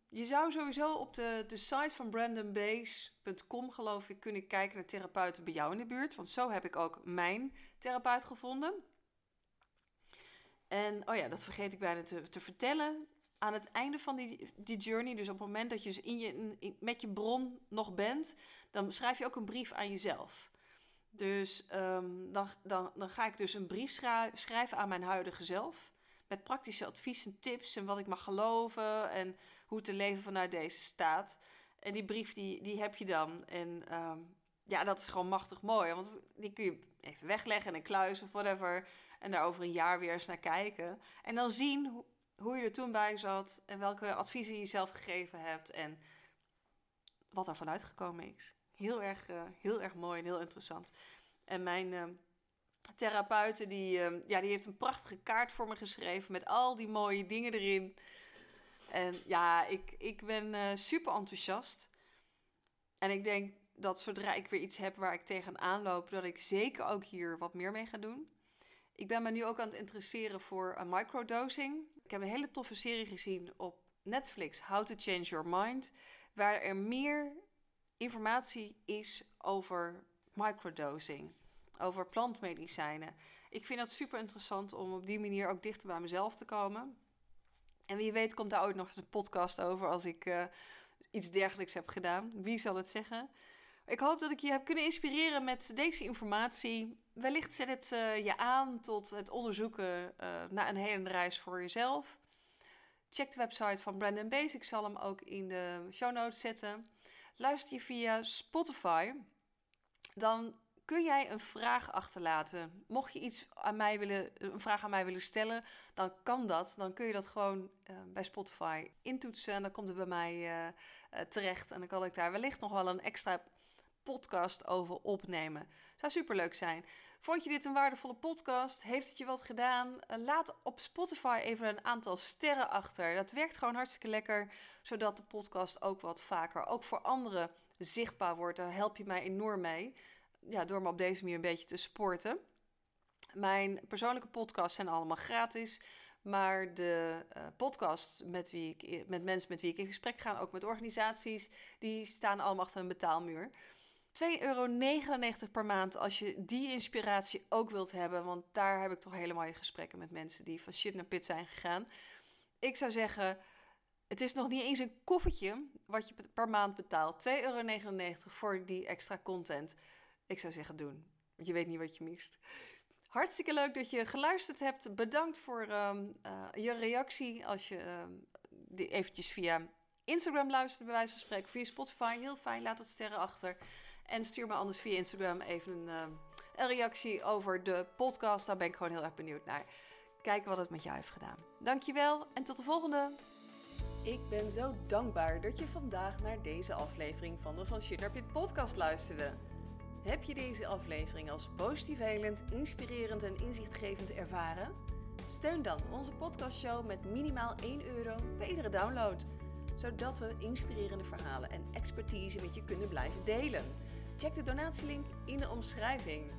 je 0.08 0.24
zou 0.24 0.52
sowieso 0.52 0.94
op 0.94 1.14
de, 1.14 1.44
de 1.48 1.56
site 1.56 1.90
van 1.90 2.10
brandonbase.com, 2.10 3.70
geloof 3.70 4.08
ik, 4.08 4.20
kunnen 4.20 4.46
kijken 4.46 4.76
naar 4.76 4.86
therapeuten 4.86 5.44
bij 5.44 5.52
jou 5.52 5.72
in 5.72 5.78
de 5.78 5.86
buurt. 5.86 6.14
Want 6.14 6.28
zo 6.28 6.50
heb 6.50 6.64
ik 6.64 6.76
ook 6.76 7.00
mijn 7.04 7.56
therapeut 7.78 8.24
gevonden. 8.24 8.74
En, 10.68 11.08
oh 11.08 11.16
ja, 11.16 11.28
dat 11.28 11.44
vergeet 11.44 11.72
ik 11.72 11.78
bijna 11.78 12.02
te, 12.02 12.22
te 12.22 12.40
vertellen. 12.40 13.06
Aan 13.42 13.52
het 13.52 13.70
einde 13.70 13.98
van 13.98 14.16
die, 14.16 14.50
die 14.56 14.76
journey, 14.76 15.14
dus 15.14 15.28
op 15.28 15.38
het 15.38 15.46
moment 15.46 15.70
dat 15.70 15.82
je, 15.82 16.02
in 16.02 16.18
je 16.18 16.56
met 16.80 17.00
je 17.00 17.08
bron 17.08 17.58
nog 17.68 17.94
bent, 17.94 18.36
dan 18.70 18.92
schrijf 18.92 19.18
je 19.18 19.24
ook 19.24 19.36
een 19.36 19.44
brief 19.44 19.72
aan 19.72 19.90
jezelf. 19.90 20.50
Dus 21.10 21.66
um, 21.74 22.32
dan, 22.32 22.48
dan, 22.62 22.90
dan 22.94 23.08
ga 23.08 23.26
ik 23.26 23.36
dus 23.36 23.54
een 23.54 23.66
brief 23.66 24.00
schrijven 24.32 24.76
aan 24.76 24.88
mijn 24.88 25.02
huidige 25.02 25.44
zelf. 25.44 25.92
Met 26.26 26.44
praktische 26.44 26.86
adviezen, 26.86 27.38
tips 27.40 27.76
en 27.76 27.84
wat 27.84 27.98
ik 27.98 28.06
mag 28.06 28.22
geloven 28.22 29.10
en 29.10 29.36
hoe 29.66 29.80
te 29.80 29.92
leven 29.92 30.22
vanuit 30.22 30.50
deze 30.50 30.80
staat. 30.80 31.38
En 31.78 31.92
die 31.92 32.04
brief 32.04 32.32
die, 32.32 32.62
die 32.62 32.80
heb 32.80 32.96
je 32.96 33.04
dan. 33.04 33.44
En 33.46 33.94
um, 33.94 34.36
ja, 34.64 34.84
dat 34.84 34.98
is 34.98 35.08
gewoon 35.08 35.28
machtig 35.28 35.62
mooi. 35.62 35.92
Want 35.94 36.20
die 36.36 36.52
kun 36.52 36.64
je 36.64 36.78
even 37.00 37.26
wegleggen 37.26 37.70
in 37.70 37.76
een 37.76 37.82
kluis 37.82 38.22
of 38.22 38.32
whatever. 38.32 38.88
En 39.18 39.30
daar 39.30 39.44
over 39.44 39.62
een 39.62 39.72
jaar 39.72 39.98
weer 39.98 40.12
eens 40.12 40.26
naar 40.26 40.38
kijken. 40.38 41.00
En 41.22 41.34
dan 41.34 41.50
zien 41.50 42.04
hoe 42.40 42.56
je 42.56 42.62
er 42.62 42.72
toen 42.72 42.92
bij 42.92 43.16
zat. 43.16 43.62
En 43.66 43.78
welke 43.78 44.14
adviezen 44.14 44.58
je 44.58 44.66
zelf 44.66 44.90
gegeven 44.90 45.40
hebt. 45.40 45.70
En 45.70 45.98
wat 47.30 47.48
er 47.48 47.56
vanuit 47.56 47.84
gekomen 47.84 48.34
is. 48.34 48.54
Heel 48.74 49.02
erg, 49.02 49.28
uh, 49.28 49.42
heel 49.58 49.82
erg 49.82 49.94
mooi 49.94 50.18
en 50.18 50.24
heel 50.24 50.40
interessant. 50.40 50.92
En 51.44 51.62
mijn 51.62 51.92
uh, 51.92 52.04
therapeute, 52.96 53.66
die, 53.66 53.98
uh, 53.98 54.26
ja, 54.26 54.40
die 54.40 54.50
heeft 54.50 54.66
een 54.66 54.76
prachtige 54.76 55.16
kaart 55.16 55.52
voor 55.52 55.68
me 55.68 55.76
geschreven. 55.76 56.32
Met 56.32 56.44
al 56.44 56.76
die 56.76 56.88
mooie 56.88 57.26
dingen 57.26 57.52
erin. 57.52 57.96
En 58.90 59.14
ja, 59.26 59.66
ik, 59.66 59.94
ik 59.98 60.24
ben 60.24 60.78
super 60.78 61.14
enthousiast. 61.14 61.90
En 62.98 63.10
ik 63.10 63.24
denk 63.24 63.54
dat 63.74 64.00
zodra 64.00 64.34
ik 64.34 64.48
weer 64.48 64.60
iets 64.60 64.76
heb 64.76 64.96
waar 64.96 65.14
ik 65.14 65.24
tegenaan 65.26 65.82
loop, 65.82 66.10
dat 66.10 66.24
ik 66.24 66.38
zeker 66.38 66.84
ook 66.84 67.04
hier 67.04 67.38
wat 67.38 67.54
meer 67.54 67.70
mee 67.70 67.86
ga 67.86 67.98
doen. 67.98 68.30
Ik 68.94 69.08
ben 69.08 69.22
me 69.22 69.30
nu 69.30 69.44
ook 69.44 69.60
aan 69.60 69.68
het 69.68 69.78
interesseren 69.78 70.40
voor 70.40 70.74
een 70.78 70.88
microdosing. 70.88 71.86
Ik 72.10 72.16
heb 72.16 72.24
een 72.24 72.34
hele 72.34 72.50
toffe 72.50 72.74
serie 72.74 73.06
gezien 73.06 73.52
op 73.56 73.82
Netflix, 74.02 74.60
How 74.60 74.86
to 74.86 74.94
Change 74.96 75.22
Your 75.22 75.48
Mind, 75.48 75.90
waar 76.32 76.60
er 76.60 76.76
meer 76.76 77.32
informatie 77.96 78.76
is 78.84 79.24
over 79.38 80.04
microdosing, 80.32 81.32
over 81.78 82.06
plantmedicijnen. 82.06 83.14
Ik 83.50 83.66
vind 83.66 83.78
dat 83.78 83.90
super 83.90 84.18
interessant 84.18 84.72
om 84.72 84.92
op 84.92 85.06
die 85.06 85.20
manier 85.20 85.48
ook 85.48 85.62
dichter 85.62 85.86
bij 85.86 86.00
mezelf 86.00 86.36
te 86.36 86.44
komen. 86.44 86.96
En 87.86 87.96
wie 87.96 88.12
weet 88.12 88.34
komt 88.34 88.50
daar 88.50 88.62
ooit 88.64 88.76
nog 88.76 88.86
eens 88.86 88.96
een 88.96 89.08
podcast 89.08 89.60
over 89.60 89.88
als 89.88 90.04
ik 90.04 90.26
uh, 90.26 90.44
iets 91.10 91.30
dergelijks 91.30 91.74
heb 91.74 91.88
gedaan. 91.88 92.42
Wie 92.42 92.58
zal 92.58 92.76
het 92.76 92.88
zeggen? 92.88 93.30
Ik 93.90 94.00
hoop 94.00 94.20
dat 94.20 94.30
ik 94.30 94.40
je 94.40 94.50
heb 94.50 94.64
kunnen 94.64 94.84
inspireren 94.84 95.44
met 95.44 95.70
deze 95.74 96.04
informatie. 96.04 97.00
Wellicht 97.12 97.54
zet 97.54 97.68
het 97.68 97.90
uh, 97.92 98.24
je 98.24 98.36
aan 98.36 98.80
tot 98.80 99.10
het 99.10 99.30
onderzoeken 99.30 100.14
uh, 100.20 100.44
naar 100.50 100.68
een 100.68 100.76
hele 100.76 101.08
reis 101.08 101.40
voor 101.40 101.60
jezelf. 101.60 102.18
Check 103.08 103.32
de 103.32 103.38
website 103.38 103.82
van 103.82 103.98
Brandon 103.98 104.28
Base. 104.28 104.56
Ik 104.56 104.64
zal 104.64 104.84
hem 104.84 104.96
ook 104.96 105.20
in 105.20 105.48
de 105.48 105.86
show 105.92 106.12
notes 106.12 106.40
zetten. 106.40 106.86
Luister 107.36 107.74
je 107.74 107.80
via 107.80 108.22
Spotify, 108.22 109.12
dan 110.14 110.54
kun 110.84 111.04
jij 111.04 111.30
een 111.30 111.40
vraag 111.40 111.92
achterlaten. 111.92 112.84
Mocht 112.86 113.12
je 113.12 113.20
iets 113.20 113.46
aan 113.54 113.76
mij 113.76 113.98
willen, 113.98 114.30
een 114.34 114.60
vraag 114.60 114.84
aan 114.84 114.90
mij 114.90 115.04
willen 115.04 115.20
stellen, 115.20 115.64
dan 115.94 116.12
kan 116.22 116.46
dat. 116.46 116.74
Dan 116.76 116.92
kun 116.92 117.06
je 117.06 117.12
dat 117.12 117.26
gewoon 117.26 117.58
uh, 117.90 117.96
bij 118.06 118.22
Spotify 118.22 118.90
intoetsen 119.02 119.54
en 119.54 119.62
dan 119.62 119.70
komt 119.70 119.88
het 119.88 119.96
bij 119.96 120.06
mij 120.06 120.74
terecht. 121.28 121.70
En 121.70 121.78
dan 121.78 121.88
kan 121.88 122.04
ik 122.04 122.14
daar 122.14 122.32
wellicht 122.32 122.60
nog 122.60 122.72
wel 122.72 122.88
een 122.88 123.00
extra 123.00 123.42
podcast 124.10 124.66
over 124.66 124.98
opnemen. 125.02 125.68
Zou 125.94 126.12
superleuk 126.12 126.54
zijn. 126.54 126.84
Vond 127.20 127.44
je 127.44 127.50
dit 127.50 127.64
een 127.64 127.72
waardevolle 127.72 128.14
podcast? 128.14 128.82
Heeft 128.82 129.08
het 129.08 129.18
je 129.18 129.24
wat 129.24 129.42
gedaan? 129.42 129.98
Laat 130.06 130.54
op 130.62 130.80
Spotify 130.80 131.40
even 131.42 131.68
een 131.68 131.84
aantal 131.84 132.16
sterren 132.16 132.70
achter. 132.70 133.14
Dat 133.14 133.30
werkt 133.30 133.56
gewoon 133.56 133.74
hartstikke 133.74 134.08
lekker, 134.08 134.52
zodat 134.82 135.16
de 135.16 135.22
podcast 135.22 135.82
ook 135.82 136.00
wat 136.00 136.20
vaker, 136.20 136.66
ook 136.66 136.84
voor 136.84 137.00
anderen, 137.00 137.50
zichtbaar 137.78 138.36
wordt. 138.36 138.56
Daar 138.56 138.74
help 138.74 138.96
je 138.96 139.04
mij 139.04 139.22
enorm 139.22 139.60
mee 139.60 139.94
ja, 140.38 140.64
door 140.64 140.82
me 140.82 140.88
op 140.88 140.98
deze 140.98 141.20
manier 141.20 141.36
een 141.36 141.42
beetje 141.42 141.66
te 141.66 141.76
sporten. 141.76 142.38
Mijn 143.32 143.80
persoonlijke 143.88 144.28
podcasts 144.28 144.74
zijn 144.74 144.88
allemaal 144.88 145.16
gratis. 145.16 145.80
Maar 146.22 146.74
de 146.74 147.24
uh, 147.36 147.42
podcasts 147.56 148.22
met, 148.26 148.50
wie 148.50 148.76
ik, 148.78 149.08
met 149.08 149.24
mensen 149.24 149.48
met 149.50 149.60
wie 149.60 149.70
ik 149.70 149.78
in 149.78 149.86
gesprek 149.86 150.20
ga, 150.20 150.38
ook 150.38 150.52
met 150.52 150.64
organisaties, 150.64 151.50
die 151.78 152.04
staan 152.04 152.40
allemaal 152.40 152.64
achter 152.64 152.80
een 152.80 152.88
betaalmuur. 152.88 153.50
2,99 154.12 154.40
euro 154.40 154.66
per 155.52 155.64
maand 155.64 155.96
als 155.96 156.18
je 156.18 156.34
die 156.44 156.70
inspiratie 156.70 157.46
ook 157.48 157.70
wilt 157.70 157.92
hebben. 157.92 158.24
Want 158.24 158.44
daar 158.52 158.82
heb 158.82 158.90
ik 158.90 159.00
toch 159.00 159.12
hele 159.12 159.34
mooie 159.34 159.54
gesprekken 159.54 159.98
met 159.98 160.10
mensen 160.10 160.44
die 160.44 160.62
van 160.62 160.72
shit 160.72 160.94
naar 160.94 161.04
pit 161.04 161.24
zijn 161.24 161.46
gegaan. 161.46 161.86
Ik 162.58 162.76
zou 162.76 162.90
zeggen, 162.90 163.38
het 164.08 164.20
is 164.20 164.32
nog 164.32 164.48
niet 164.48 164.62
eens 164.62 164.78
een 164.78 165.00
koffertje 165.04 165.66
wat 165.86 166.08
je 166.08 166.14
per 166.34 166.48
maand 166.48 166.76
betaalt. 166.76 167.28
2,99 167.28 167.32
euro 167.32 168.14
voor 168.26 168.64
die 168.64 168.86
extra 168.86 169.20
content. 169.22 169.76
Ik 170.26 170.40
zou 170.40 170.52
zeggen 170.52 170.76
doen. 170.76 171.06
Je 171.36 171.52
weet 171.52 171.66
niet 171.66 171.78
wat 171.78 171.96
je 171.96 172.04
mist. 172.04 172.38
Hartstikke 173.08 173.54
leuk 173.54 173.74
dat 173.74 173.90
je 173.90 174.06
geluisterd 174.06 174.60
hebt. 174.60 174.94
Bedankt 174.94 175.38
voor 175.38 175.62
um, 175.62 176.16
uh, 176.26 176.48
je 176.52 176.72
reactie. 176.72 177.46
Als 177.46 177.68
je 177.68 177.82
um, 177.84 178.26
eventjes 178.76 179.32
via 179.32 179.66
Instagram 180.04 180.50
luistert, 180.50 180.86
bij 180.86 180.96
wijze 180.96 181.12
van 181.12 181.22
spreken. 181.22 181.50
Via 181.50 181.64
Spotify. 181.64 182.18
Heel 182.18 182.36
fijn. 182.36 182.62
Laat 182.62 182.78
wat 182.78 182.86
sterren 182.86 183.18
achter. 183.18 183.56
En 184.10 184.24
stuur 184.24 184.46
me 184.46 184.54
anders 184.54 184.80
via 184.80 184.96
Instagram 184.96 185.40
even 185.40 185.72
een, 185.72 185.86
uh, 185.86 186.02
een 186.56 186.66
reactie 186.66 187.22
over 187.22 187.62
de 187.62 187.86
podcast. 187.96 188.46
Daar 188.46 188.56
ben 188.56 188.66
ik 188.66 188.76
gewoon 188.76 188.92
heel 188.92 189.02
erg 189.02 189.14
benieuwd 189.14 189.44
naar. 189.44 189.64
Kijken 190.22 190.48
wat 190.48 190.58
het 190.58 190.70
met 190.70 190.82
jou 190.82 190.96
heeft 190.96 191.10
gedaan. 191.10 191.36
Dankjewel 191.58 192.26
en 192.34 192.44
tot 192.44 192.56
de 192.56 192.62
volgende. 192.62 193.10
Ik 194.04 194.28
ben 194.28 194.50
zo 194.50 194.74
dankbaar 194.86 195.40
dat 195.40 195.58
je 195.58 195.66
vandaag 195.66 196.20
naar 196.20 196.42
deze 196.42 196.74
aflevering 196.74 197.38
van 197.40 197.56
de 197.56 197.64
Van 197.64 197.82
Shit 197.82 198.12
Pit 198.12 198.32
podcast 198.32 198.76
luisterde. 198.76 199.32
Heb 200.02 200.22
je 200.22 200.34
deze 200.34 200.66
aflevering 200.66 201.30
als 201.30 201.48
positief 201.56 201.98
helend, 201.98 202.44
inspirerend 202.50 203.22
en 203.22 203.36
inzichtgevend 203.40 204.12
ervaren? 204.12 204.74
Steun 205.26 205.62
dan 205.62 205.78
onze 205.92 206.12
podcastshow 206.12 206.86
met 206.86 207.04
minimaal 207.04 207.54
1 207.62 207.86
euro 207.86 208.14
bij 208.38 208.48
iedere 208.48 208.68
download, 208.68 209.26
zodat 209.74 210.18
we 210.18 210.34
inspirerende 210.38 211.04
verhalen 211.04 211.50
en 211.50 211.66
expertise 211.72 212.40
met 212.40 212.54
je 212.54 212.64
kunnen 212.64 212.88
blijven 212.88 213.24
delen. 213.24 213.64
Check 214.20 214.34
de 214.34 214.42
donatielink 214.42 215.06
in 215.24 215.38
de 215.38 215.50
omschrijving. 215.50 216.30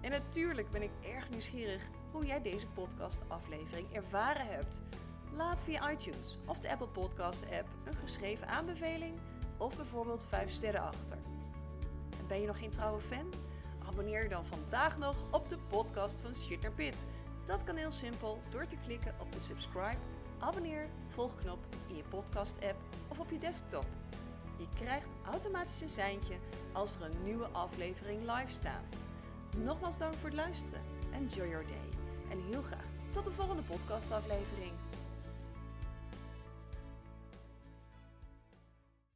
En 0.00 0.10
natuurlijk 0.10 0.70
ben 0.70 0.82
ik 0.82 0.90
erg 1.02 1.30
nieuwsgierig 1.30 1.82
hoe 2.12 2.26
jij 2.26 2.40
deze 2.40 2.66
podcast-aflevering 2.66 3.92
ervaren 3.92 4.46
hebt. 4.46 4.82
Laat 5.32 5.62
via 5.62 5.90
iTunes 5.90 6.38
of 6.46 6.58
de 6.58 6.70
Apple 6.70 6.88
Podcasts 6.88 7.42
app 7.42 7.68
een 7.84 7.96
geschreven 7.96 8.48
aanbeveling 8.48 9.18
of 9.56 9.76
bijvoorbeeld 9.76 10.24
5 10.28 10.50
sterren 10.50 10.82
achter. 10.82 11.18
Ben 12.26 12.40
je 12.40 12.46
nog 12.46 12.58
geen 12.58 12.70
trouwe 12.70 13.00
fan? 13.00 13.32
Abonneer 13.88 14.22
je 14.22 14.28
dan 14.28 14.46
vandaag 14.46 14.98
nog 14.98 15.16
op 15.30 15.48
de 15.48 15.58
podcast 15.58 16.20
van 16.20 16.34
Shit 16.34 16.60
naar 16.60 16.72
Pit. 16.72 17.06
Dat 17.44 17.64
kan 17.64 17.76
heel 17.76 17.92
simpel 17.92 18.42
door 18.50 18.66
te 18.66 18.76
klikken 18.76 19.14
op 19.20 19.32
de 19.32 19.40
subscribe, 19.40 20.00
abonneer, 20.38 20.88
volgknop 21.08 21.58
in 21.86 21.96
je 21.96 22.04
podcast 22.08 22.64
app 22.64 22.76
of 23.08 23.18
op 23.18 23.30
je 23.30 23.38
desktop. 23.38 23.86
Je 24.56 24.66
krijgt 24.74 25.14
automatisch 25.30 25.80
een 25.80 25.88
seintje 25.88 26.34
als 26.72 26.94
er 26.94 27.02
een 27.02 27.22
nieuwe 27.22 27.46
aflevering 27.46 28.20
live 28.20 28.52
staat. 28.52 28.92
Nogmaals 29.56 29.98
dank 29.98 30.14
voor 30.14 30.28
het 30.28 30.38
luisteren. 30.38 30.80
Enjoy 31.12 31.48
your 31.48 31.66
day. 31.66 31.88
En 32.30 32.40
heel 32.50 32.62
graag 32.62 32.92
tot 33.10 33.24
de 33.24 33.32
volgende 33.32 33.62
podcastaflevering. 33.62 34.72